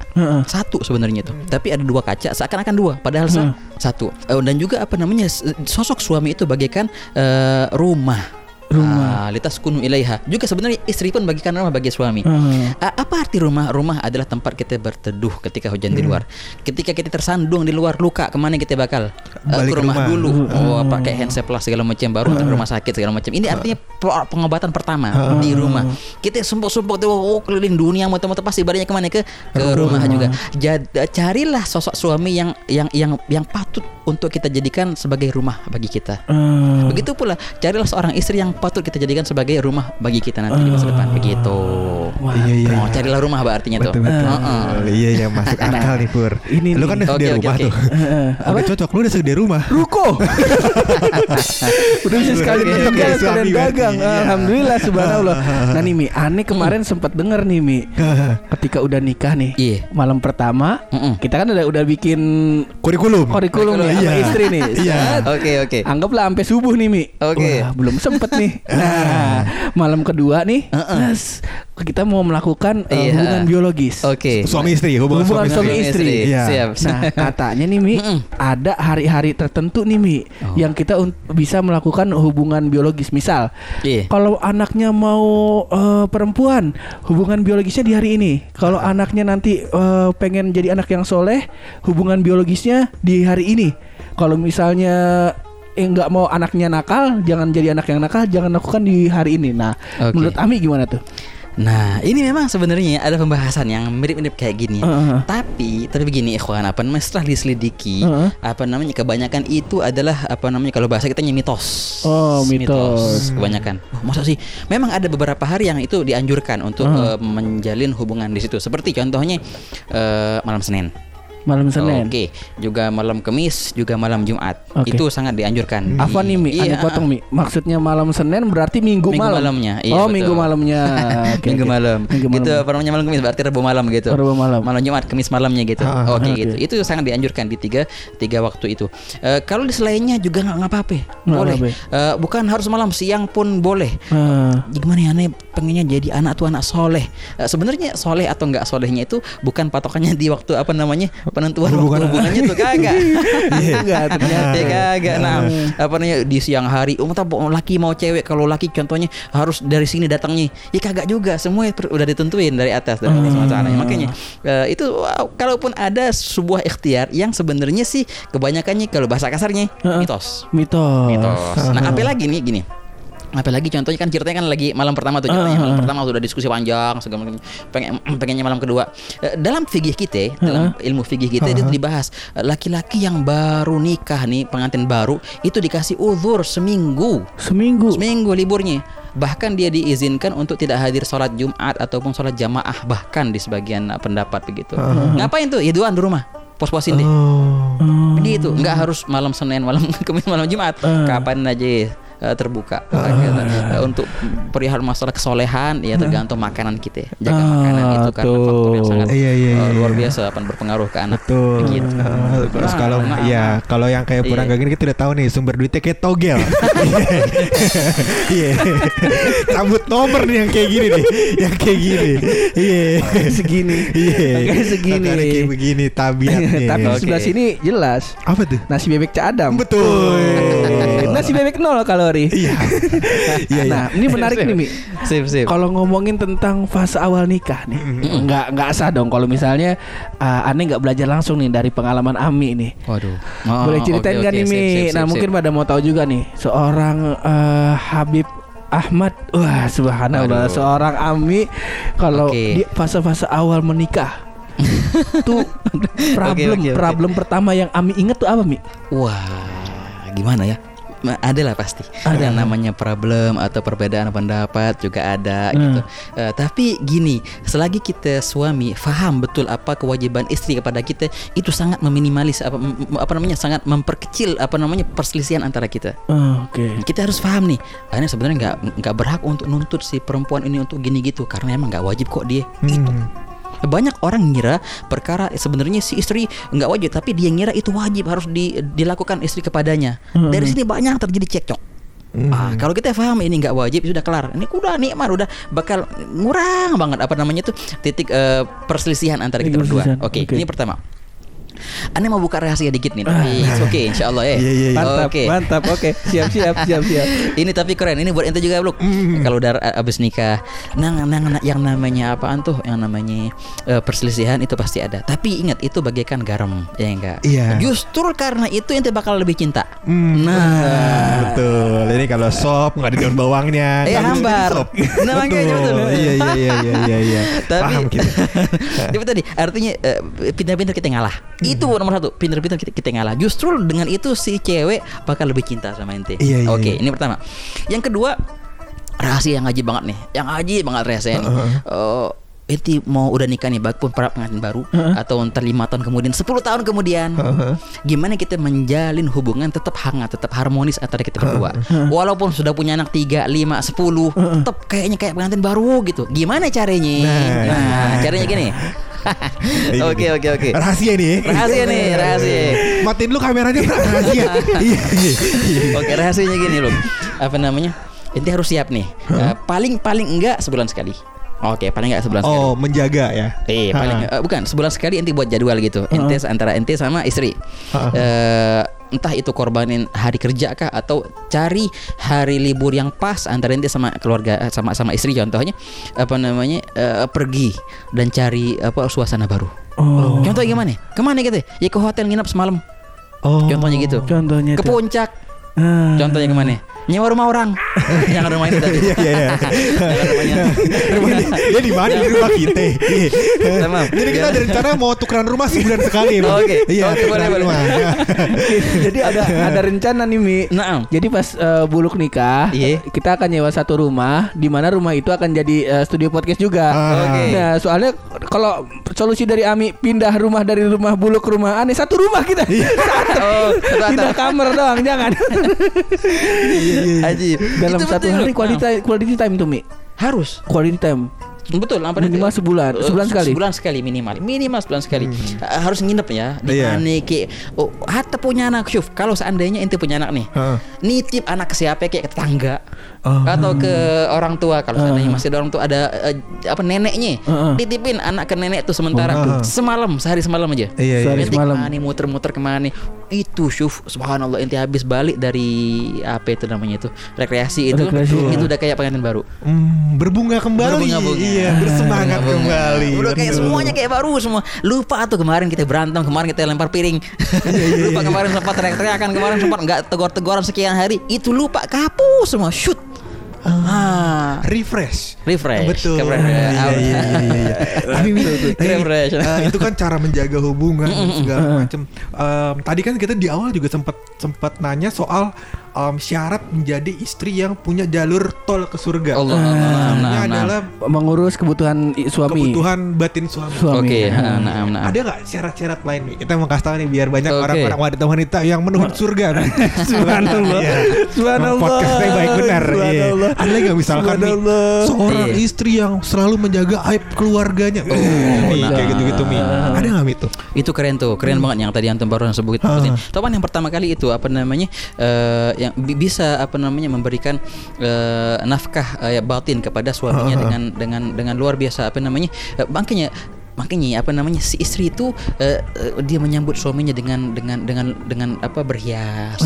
[0.44, 1.34] Satu sebenarnya itu.
[1.46, 4.10] Tapi ada dua kaca seakan-akan dua, padahal sa- satu.
[4.26, 5.30] Eh, dan juga apa namanya?
[5.64, 8.41] Sosok suami itu bagaikan eh, rumah.
[8.72, 9.30] Rumah.
[9.32, 10.24] litas kunu ilaiha.
[10.28, 12.24] Juga sebenarnya istri pun bagikan rumah bagi suami.
[12.24, 12.76] Hmm.
[12.80, 13.72] A- apa arti rumah?
[13.72, 16.24] Rumah adalah tempat kita berteduh ketika hujan di luar.
[16.64, 19.12] Ketika kita tersandung di luar luka, ke mana kita bakal?
[19.44, 20.08] Balik ke ke rumah, rumah.
[20.08, 20.30] dulu.
[20.52, 23.32] Oh, pakai handset lah segala macam baru ke rumah sakit segala macam.
[23.32, 25.84] Ini artinya pe- pengobatan pertama di rumah.
[26.20, 29.22] Kita sumpuk-sumpuk tuh oh, keliling dunia muter-muter pasti badannya ke mana ke
[29.56, 30.28] ke rumah juga.
[30.56, 35.88] Jad, carilah sosok suami yang yang yang yang patut untuk kita jadikan sebagai rumah bagi
[35.88, 36.26] kita.
[36.26, 36.88] Hmm.
[36.88, 40.70] Begitu pula carilah seorang istri yang patut kita jadikan sebagai rumah bagi kita nanti di
[40.70, 41.08] masa depan.
[41.12, 41.58] Begitu.
[42.22, 42.76] Iya iya.
[42.76, 43.94] Oh, carilah rumah bah artinya tuh.
[43.94, 44.26] Betul betul.
[44.28, 44.64] Heeh.
[44.92, 46.34] Iya iya masuk akal nih Pur.
[46.46, 47.64] Ini lu kan udah sediain oke, rumah oke.
[47.64, 47.74] tuh.
[48.52, 49.62] Udah cocok lu udah sediain rumah.
[49.68, 50.06] Ruko.
[52.02, 53.96] Udah bisa sekali oke, sekalian dagang.
[53.96, 54.02] berarti.
[54.02, 54.22] Iya.
[54.24, 55.38] Alhamdulillah subhanallah.
[55.72, 57.80] Nah nih Mi, aneh kemarin sempat denger nih Mi.
[58.50, 59.78] Ketika udah nikah nih, Iya.
[59.92, 61.16] malam pertama, Mm-mm.
[61.18, 62.20] kita kan udah udah bikin
[62.80, 63.28] Kurikulum.
[63.28, 64.22] kurikulum nih sama Iya.
[64.22, 64.62] istri nih.
[64.78, 65.00] Iya.
[65.28, 65.80] Oke, oke.
[65.84, 67.04] Anggaplah sampai subuh nih Mi.
[67.18, 67.52] Oke.
[67.60, 68.52] Wah, belum sempet nih.
[68.72, 71.40] Nah, malam kedua nih, yes,
[71.78, 73.12] kita mau melakukan uh, Iya.
[73.12, 74.02] hubungan biologis.
[74.04, 74.44] Oke.
[74.44, 76.06] Suami istri, hubungan, Hubungan suami suami istri.
[76.06, 76.30] istri.
[76.30, 76.44] Iya.
[76.46, 76.70] Siap.
[76.84, 77.96] Nah katanya nih Mi.
[78.34, 80.54] Ada hari-hari tertentu nih Mi Oh.
[80.56, 83.50] Yang kita un- bisa melakukan hubungan biologis Misal
[83.82, 84.06] Iya.
[84.06, 85.24] Kalau anaknya mau
[85.66, 91.02] eh, perempuan Hubungan biologisnya di hari ini Kalau anaknya nanti eh, pengen jadi anak yang
[91.02, 91.46] soleh
[91.82, 93.74] Hubungan biologisnya di hari ini
[94.16, 95.30] kalau misalnya
[95.72, 99.56] eh nggak mau anaknya nakal, jangan jadi anak yang nakal, jangan lakukan di hari ini.
[99.56, 99.72] Nah,
[100.04, 100.16] Oke.
[100.20, 101.00] menurut Ami gimana tuh?
[101.60, 104.80] Nah, ini memang sebenarnya ada pembahasan yang mirip-mirip kayak gini.
[104.80, 105.20] Heeh.
[105.28, 108.32] Tapi, tapi begini ikhwan, apa namanya setelah diselidiki, Heeh.
[108.40, 112.00] apa namanya kebanyakan itu adalah apa namanya kalau bahasa kita mitos.
[112.08, 113.36] Oh, mitos.
[113.36, 113.84] kebanyakan.
[114.00, 114.40] Oh, masa sih?
[114.72, 117.16] Memang ada beberapa hari yang itu dianjurkan untuk Heeh.
[117.16, 118.56] eh, menjalin hubungan di situ.
[118.56, 119.36] Seperti contohnya
[119.92, 121.11] eh, malam Senin.
[121.44, 122.06] Malam Senin.
[122.06, 122.30] Oke,
[122.62, 124.62] juga malam Kamis, juga malam Jumat.
[124.78, 124.94] Oke.
[124.94, 125.98] Itu sangat dianjurkan.
[125.98, 126.54] Apa nih Mi?
[126.54, 126.78] Iya.
[126.78, 127.18] Ane potong Mi.
[127.34, 129.42] Maksudnya malam Senin berarti minggu, Minggu malam.
[129.42, 130.14] malamnya, iya, oh, betul.
[130.16, 130.82] minggu malamnya.
[131.38, 131.72] Oke, minggu oke.
[131.74, 132.00] malam.
[132.06, 132.38] Minggu malam.
[132.42, 134.10] Gitu apa namanya malam Kamis berarti Rabu malam gitu.
[134.14, 134.62] Rabu malam.
[134.62, 135.84] Malam Jumat, Kamis malamnya gitu.
[135.86, 136.38] Ah, Oke oke.
[136.38, 136.56] gitu.
[136.62, 137.90] Itu sangat dianjurkan di tiga
[138.22, 138.86] tiga waktu itu.
[139.20, 140.98] Eh, kalau di selainnya juga nggak nggak apa-apa.
[141.26, 141.58] Boleh.
[141.70, 143.90] Eh, bukan harus malam, siang pun boleh.
[144.14, 144.62] Ah.
[144.70, 147.06] Gimana ya aneh pengennya jadi anak tuh anak soleh.
[147.38, 151.84] Eh, Sebenarnya soleh atau nggak solehnya itu bukan patokannya di waktu apa namanya penentuan waktu
[151.84, 152.02] Hubungan.
[152.08, 152.96] hubungannya tuh kagak.
[153.52, 154.56] Enggak ternyata.
[154.56, 155.18] Ya kagak.
[155.22, 155.38] Nah,
[155.78, 159.86] apa namanya di siang hari, oh tak laki mau cewek, kalau laki contohnya harus dari
[159.86, 160.50] sini datangnya.
[160.72, 163.70] Ya kagak juga, semua udah ditentuin dari atas dari wa taala.
[163.76, 164.08] Makanya
[164.44, 169.68] eh, itu wow, kalaupun ada sebuah ikhtiar yang sebenarnya sih kebanyakannya kalau bahasa kasarnya
[170.00, 170.48] mitos.
[170.56, 171.08] Mitos.
[171.12, 171.42] Mitos.
[171.76, 172.81] Nah, apalagi nih gini.
[173.32, 175.80] Apalagi contohnya kan ceritanya kan lagi malam pertama tuh ceritanya Ah, malam ah.
[175.80, 177.40] pertama sudah diskusi panjang segala macam.
[177.72, 178.92] Pengen pengennya malam kedua.
[179.20, 184.24] Eh, dalam fikih kita dalam ilmu fikih kita itu dibahas eh, laki-laki yang baru nikah
[184.24, 187.24] nih pengantin baru itu dikasih uzur seminggu.
[187.40, 187.96] Seminggu.
[187.96, 188.84] seminggu liburnya.
[189.12, 194.00] Bahkan dia diizinkan untuk tidak hadir sholat Jumat ataupun sholat jamaah bahkan di sebagian eh,
[194.00, 194.76] pendapat begitu.
[195.16, 195.64] Ngapain tuh?
[195.64, 197.74] Ya doan di rumah pos-posin deh Oh.
[197.82, 198.22] Hmm.
[198.22, 200.78] begitu nggak harus malam Senin malam Kamis malam Jumat.
[200.78, 201.06] Eh.
[201.10, 201.90] kapan aja
[202.22, 204.06] eh, terbuka Eh, untuk
[204.52, 209.08] perihal masalah kesolehan ya tergantung makanan kita jaga Ah, makanan itu karena faktor yang sangat
[209.10, 210.00] Iya, iya, eh, iya, luar iya.
[210.06, 211.58] biasa akan berpengaruh ke anak Betul.
[211.66, 213.54] begitu Eh, Terus Nah, kalau nah, ya nah.
[213.66, 214.56] kalau yang kayak kurang Iya.
[214.56, 216.38] gini kita udah tahu nih sumber duitnya kayak togel.
[218.30, 218.52] Iya.
[219.50, 221.06] Cabut nomor nih yang kayak gini nih,
[221.38, 222.12] yang kayak gini.
[222.54, 222.84] Iya.
[223.30, 223.78] segini.
[223.92, 224.30] Iya.
[224.64, 225.08] Segini.
[225.08, 226.68] Kayak begini tabiatnya.
[226.70, 228.14] Tapi sebelah sini jelas.
[228.24, 228.60] apa tuh?
[228.68, 229.52] Nasi bebek Cak Adam.
[229.58, 230.20] Betul.
[231.22, 232.26] Nasi bebek nol kalori.
[232.28, 232.54] Iya.
[233.44, 233.64] Iya, iya.
[233.66, 234.66] Nah, ini menarik nih Mi.
[235.04, 237.80] sip sip Kalau ngomongin tentang fase awal nikah nih,
[238.22, 239.76] nggak nggak sah dong kalau misalnya
[240.18, 242.72] uh, aneh nggak belajar langsung nih dari pengalaman Ami nih.
[242.84, 244.62] waduh Oh, Boleh ceritain oke, nggak oke, nih sip, Mi?
[244.62, 245.36] sip, nah sip, mungkin sip.
[245.36, 248.28] pada mau tahu juga nih seorang eh, Habib
[248.70, 250.54] Ahmad, wah subhanallah, Aduh.
[250.54, 251.44] seorang Ami
[251.96, 252.56] kalau Oke.
[252.56, 254.16] di fase-fase awal menikah
[255.28, 255.44] tuh
[256.14, 256.78] problem oke, oke.
[256.78, 258.56] problem pertama yang Ami inget tuh apa Mi?
[258.90, 259.20] Wah,
[260.12, 260.56] gimana ya?
[261.02, 261.82] Ada lah pasti.
[262.06, 262.30] Ada.
[262.30, 265.60] Yang namanya problem atau perbedaan pendapat juga ada Hmm.
[265.60, 265.80] gitu.
[266.16, 271.82] Eh, tapi gini, selagi kita suami faham betul apa kewajiban istri kepada kita, itu sangat
[271.82, 272.56] meminimalis apa,
[273.02, 275.98] apa namanya sangat memperkecil apa namanya perselisihan antara kita.
[276.08, 276.82] Oh, Oke.
[276.86, 277.60] Kita harus paham nih,
[277.90, 281.74] karena sebenarnya nggak nggak berhak untuk nuntut si perempuan ini untuk gini gitu, karena emang
[281.74, 282.46] nggak wajib kok dia.
[282.62, 282.92] Itu.
[283.62, 288.26] Banyak orang ngira perkara sebenarnya si istri nggak wajib, tapi dia ngira itu wajib harus
[288.28, 290.02] di- dilakukan istri kepadanya.
[290.14, 291.62] Dari sini banyak terjadi cekcok.
[292.28, 294.36] Ah, kalau kita paham ini nggak wajib sudah kelar.
[294.36, 299.56] Ini udah nikmat, udah bakal ngurang banget apa namanya tuh titik eh, perselisihan antara kita
[299.56, 299.96] berdua.
[300.04, 300.36] Oke, oke.
[300.36, 300.76] ini pertama.
[301.92, 304.38] Ane mau buka rahasia dikit nih, tapi it's okay, insya Allah ya.
[304.38, 304.78] Iya, iya, iya.
[304.78, 305.24] Mantap, Oke.
[305.26, 305.62] mantap.
[305.68, 307.08] Oke, siap, siap, siap, siap.
[307.42, 307.96] Ini tapi keren.
[307.96, 308.78] Ini buat ente juga, Bluk.
[309.20, 310.40] Kalau udah a- abis nikah,
[310.74, 312.60] nang, nang, yang namanya apaan tuh?
[312.62, 313.20] Yang namanya
[313.66, 315.02] eh, perselisihan itu pasti ada.
[315.02, 317.18] Tapi ingat itu bagaikan garam, ya enggak?
[317.22, 317.58] Iya.
[317.58, 319.66] Justru karena itu ente bakal lebih cinta.
[319.84, 321.32] Hmm, Nah.
[321.32, 321.86] betul.
[321.92, 323.70] Ini kalau sop nggak ada daun bawangnya.
[323.84, 324.50] Eh, bisa hambar.
[324.52, 324.68] sop.
[325.02, 325.76] Nah, makanya betul.
[325.92, 326.98] Iya iya iya iya iya.
[327.02, 327.22] iya.
[327.52, 328.10] Tapi Paham kita.
[328.92, 330.00] Tapi tadi artinya eh,
[330.32, 331.16] pintar-pintar kita ngalah.
[331.52, 332.10] Itu nomor satu.
[332.16, 333.16] Pintar-pintar kita, kita ngalah.
[333.20, 336.16] Justru dengan itu si cewek bakal lebih cinta sama ente.
[336.18, 336.82] Iya, iya, Oke, iya.
[336.82, 337.20] ini pertama.
[337.68, 338.16] Yang kedua
[339.02, 339.98] rahasia yang ngaji banget nih.
[340.16, 341.32] Yang ngaji banget rahasia nih.
[341.68, 342.10] Oh,
[342.52, 344.68] Enti mau udah nikah nih, pun para pengantin baru
[345.00, 347.16] atau ntar lima tahun kemudian, 10 tahun kemudian,
[347.88, 351.56] gimana kita menjalin hubungan tetap hangat, tetap harmonis antara kita berdua,
[351.88, 356.04] walaupun sudah punya anak 3, 5, 10 tetap kayaknya kayak pengantin baru gitu.
[356.12, 356.96] Gimana caranya?
[357.08, 357.46] Nah.
[357.48, 358.48] Nah, caranya gini.
[359.74, 360.16] Ini Oke nih.
[360.16, 360.50] oke oke.
[360.54, 361.16] Rahasia nih.
[361.26, 362.42] Rahasia nih, rahasia.
[362.86, 364.26] Matiin lu kameranya rahasia.
[364.66, 365.14] Iya iya.
[365.48, 365.62] iya.
[365.80, 366.74] Oke, rahasianya gini loh.
[367.18, 367.72] Apa namanya?
[368.12, 368.86] Ente harus siap nih.
[369.10, 370.92] Eh, paling paling enggak sebulan sekali.
[371.42, 372.38] Oke, paling enggak sebulan sekali.
[372.38, 373.28] Oh menjaga ya.
[373.50, 375.88] Eh, paling eh, bukan sebulan sekali ente buat jadwal gitu.
[375.90, 377.34] Ente antara ente sama istri.
[377.74, 377.80] Ha.
[377.96, 383.72] Eh, entah itu korbanin hari kerja kah atau cari hari libur yang pas antara ente
[383.72, 385.56] sama keluarga eh, sama sama istri contohnya
[385.96, 387.56] apa namanya eh, pergi
[387.96, 389.48] dan cari apa suasana baru.
[389.80, 390.20] Oh.
[390.22, 390.76] Contoh gimana?
[390.94, 391.40] Ke mana gitu?
[391.64, 392.60] Ya ke hotel nginap semalam.
[393.24, 393.48] Oh.
[393.48, 394.04] Contohnya gitu.
[394.04, 395.10] Contohnya Ke puncak.
[395.52, 396.00] Ah.
[396.00, 396.56] Contohnya ke mana?
[396.90, 397.50] Nyewa rumah orang.
[398.10, 398.78] Jangan rumah ini tadi.
[398.82, 399.30] Iya iya iya.
[399.78, 400.36] Jangan rumahnya.
[400.92, 402.64] Rumah dia, dia di mana di rumah kita.
[402.82, 403.08] Iya.
[403.62, 403.82] Sama.
[403.86, 406.16] Jadi kita ada rencana mau tukeran rumah sebulan sekali.
[406.20, 406.42] Bang.
[406.42, 406.58] Oke.
[406.66, 407.42] Iya, Oke, boleh, tukeran boleh.
[407.46, 407.60] rumah.
[408.90, 410.40] Jadi ada ada rencana nih Mi.
[410.50, 410.90] Naam.
[410.90, 412.82] Jadi pas eh, buluk nikah, Iya.
[412.90, 416.74] kita akan nyewa satu rumah, di mana rumah itu akan jadi eh, studio podcast juga.
[416.74, 416.92] Ah.
[417.08, 417.24] Oke.
[417.30, 417.92] Nah, soalnya
[418.32, 418.64] kalau
[418.96, 422.48] solusi dari Ami pindah rumah dari rumah buluk ke rumah aneh satu rumah kita.
[423.22, 425.12] Oh, satu pindah kamar doang, jangan.
[427.06, 427.38] Ajib.
[427.60, 429.62] Dalam Itu satu hari quality quality time tuh Mi.
[430.00, 431.12] harus Quality time.
[431.52, 432.72] Betul apa Minimal sebulan.
[432.76, 433.28] Eh, Sebulan sekali?
[433.28, 436.74] sebulan sekali minimal minimal sebulan sekali Eh, harus nginep ya di Iya.
[436.74, 437.26] mana ke
[437.56, 440.58] oh hatta punya anak syuf kalau seandainya ente punya anak nih Heeh.
[440.82, 442.62] nitip anak ke siapa kayak ke tetangga
[443.02, 443.26] Oh.
[443.26, 443.74] atau ke
[444.10, 447.54] orang tua kalau seandainya masih ada orang tua ada eh, apa neneknya Heeh.
[447.58, 449.42] titipin anak ke nenek tuh sementara Oh.
[449.42, 450.98] semalam sehari semalam aja Iya, iya.
[451.04, 451.58] Sehari semalam.
[451.58, 452.70] ke mana muter-muter ke mana
[453.12, 455.46] itu syuf subhanallah ente habis balik dari
[456.02, 458.32] apa itu namanya itu rekreasi itu Rekreasi, ya.
[458.32, 460.88] itu udah kayak pengantin baru Hmm, berbunga kembali.
[460.88, 461.18] Berbunga-bunga.
[461.20, 462.40] Iya, bersemangat Berbunga.
[462.72, 462.90] kembali.
[462.96, 464.42] Udah kayak semuanya kayak baru semua.
[464.62, 466.98] Lupa tuh kemarin kita berantem, kemarin kita lempar piring.
[467.52, 471.02] Iya, lupa kemarin sempat teriak-teriakan, kemarin sempat nggak tegur-teguran sekian hari.
[471.06, 472.50] Itu lupa kapus semua.
[472.50, 472.78] Shoot.
[473.46, 474.42] Ah.
[474.46, 475.18] refresh.
[475.26, 475.68] Refresh.
[475.68, 475.98] Betul.
[476.02, 476.22] Keren.
[476.22, 477.56] Iya, iya, iya, iya, iya.
[477.98, 478.10] Tapi
[478.58, 479.14] Refresh.
[479.50, 480.90] itu kan cara menjaga hubungan
[481.22, 481.82] segala macam.
[481.90, 485.34] Em, tadi kan kita di awal juga sempat sempat nanya soal
[485.72, 489.16] em, syarat menjadi istri yang punya jalur tol ke surga.
[489.16, 489.38] Allah.
[489.38, 490.22] Ini Nah, nah.
[490.26, 492.52] adalah Mengurus kebutuhan suami.
[492.52, 493.56] kebutuhan batin suami.
[493.56, 493.78] Suami.
[493.84, 494.82] Oke, nah, nah, nah.
[494.88, 496.16] Ada nggak syarat-syarat lain nih?
[496.20, 499.28] Kita mau kasih tahu nih biar banyak orang-orang wanita-wanita yang menuju surga.
[499.92, 500.62] Subhanallah.
[500.62, 500.76] Iya.
[501.12, 501.62] Subhanallah.
[501.62, 502.64] Podcastnya baik benar.
[502.64, 502.76] Iya.
[502.76, 503.30] Subhanallah.
[503.38, 504.34] Ada nggak misalkan nih
[504.86, 505.36] seorang Iya.
[505.38, 507.82] istri yang selalu menjaga aib keluarganya.
[507.86, 508.70] Oh, nih, nah.
[508.74, 509.38] kayak gitu-gitu mi.
[509.38, 510.30] Ada nggak mi tuh?
[510.54, 512.94] Itu keren tuh, keren banget yang tadi antum baru sebut sebutin.
[513.12, 517.38] Tahu kan yang pertama kali itu apa namanya eh, yang bi- bisa apa namanya memberikan
[517.78, 523.14] eh, nafkah eh, batin kepada suaminya dengan dengan dengan luar biasa apa namanya eh, makanya
[523.54, 528.30] makanya apa namanya si istri itu eh, eh, dia menyambut suaminya dengan dengan dengan dengan
[528.40, 529.42] apa berhias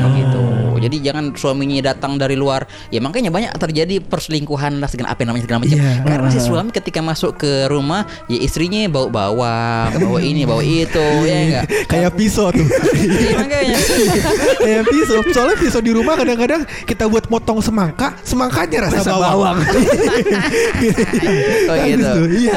[0.00, 0.42] begitu
[0.80, 5.44] jadi jangan suaminya datang dari luar ya makanya banyak terjadi perselingkuhan lah segala apa namanya
[5.44, 6.02] segala macam Iya.
[6.02, 11.06] karena si suami ketika masuk ke rumah ya istrinya bawa bawang bawa ini bawa itu
[11.28, 12.64] ya enggak Kayak pisau tuh.
[13.00, 13.76] Iya, makanya
[14.62, 15.18] Kayak pisau.
[15.30, 19.58] Soalnya pisau di rumah kadang-kadang kita buat motong semangka, semangkanya rasa, Rasa bawang.
[19.58, 19.64] oh
[21.74, 22.56] Kan gitu gitu, Iya.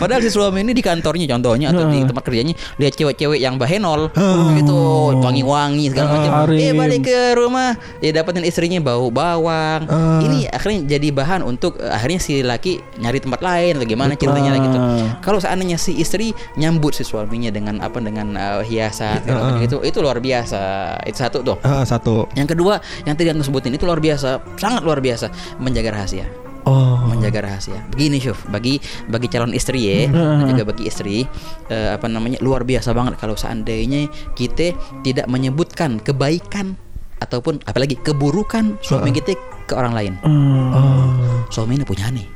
[0.00, 4.08] Padahal si suami ini di kantornya contohnya atau di tempat kerjanya lihat cewek-cewek yang bahenol
[4.56, 4.78] gitu
[5.20, 6.32] wangi-wangi segala macam.
[6.48, 6.58] Arim.
[6.58, 9.84] Eh balik ke rumah ya dapetin istrinya bau bawang.
[9.86, 10.24] Ah.
[10.24, 14.56] Ini akhirnya jadi bahan untuk eh, akhirnya si laki nyari tempat lain atau gimana ceritanya
[14.56, 14.78] gitu.
[15.20, 19.98] Kalau seandainya si istri nyambut si suaminya dengan apa dengan eh, hiasan macam itu itu
[20.00, 20.96] luar biasa.
[21.04, 21.56] Itu satu tuh.
[21.60, 22.24] Ah, satu.
[22.32, 25.28] Yang kedua, yang tadi anda sebutin itu luar biasa, sangat luar biasa
[25.60, 27.00] menjaga rahasia Oh.
[27.08, 27.80] menjaga rahasia.
[27.88, 31.24] Begini Syuf, bagi bagi calon istri ya, dan juga bagi istri
[31.72, 36.76] eh, apa namanya luar biasa banget kalau seandainya kita tidak menyebutkan kebaikan
[37.20, 39.36] ataupun apalagi keburukan suami kita
[39.68, 40.12] ke orang lain.
[40.24, 41.46] Oh.
[41.52, 42.26] Suami ini punya nih.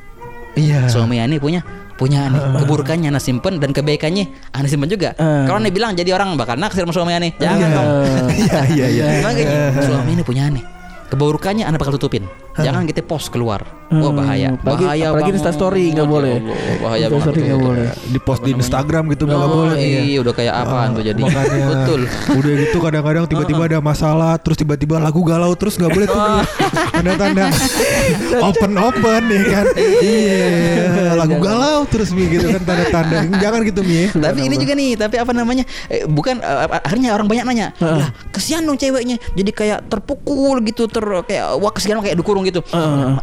[0.55, 0.87] Iya.
[0.87, 2.63] Suami ini punya punya nih.
[2.63, 5.15] Keburukannya anda simpen dan kebaikannya anda simpen juga.
[5.19, 5.45] Eh.
[5.47, 7.89] Kalau anda bilang jadi orang bakal naksir sama suami ane, jangan dong.
[8.45, 9.05] Iya, iya, iya.
[9.23, 9.47] Makanya
[9.83, 10.65] suami ini punya nih.
[11.11, 12.27] Keburukannya anda bakal tutupin.
[12.57, 13.67] Jangan kita post keluar.
[13.87, 14.51] Wah bahaya.
[14.53, 15.31] Apalagi- Bahaya apalagi.
[15.33, 16.35] Insta story nggak Ya boleh.
[16.37, 17.25] Allah, bahaya Insta banget.
[17.25, 17.85] story nggak boleh.
[18.05, 19.77] Di post di Instagram gitu nggak Oh, boleh.
[19.79, 21.21] iya, udah kayak apaan tuh jadi.
[21.21, 22.01] Makanya Betul.
[22.33, 26.23] Udah gitu kadang-kadang tiba-tiba ada masalah terus tiba-tiba lagu galau terus nggak boleh tuh
[26.91, 27.45] tanda-tanda
[28.49, 29.67] open open ya kan.
[29.77, 30.49] Iya,
[31.21, 33.19] lagu galau terus Mi gitu kan tanda-tanda.
[33.37, 34.11] Jangan gitu Mi.
[34.11, 35.63] Tapi ini juga nih, tapi apa namanya?
[35.87, 40.87] eh, bukan eh, akhirnya orang banyak nanya, "Lah, kesian dong ceweknya jadi kayak terpukul gitu,
[40.87, 42.61] ter kayak wah kesian kayak dikurung gitu."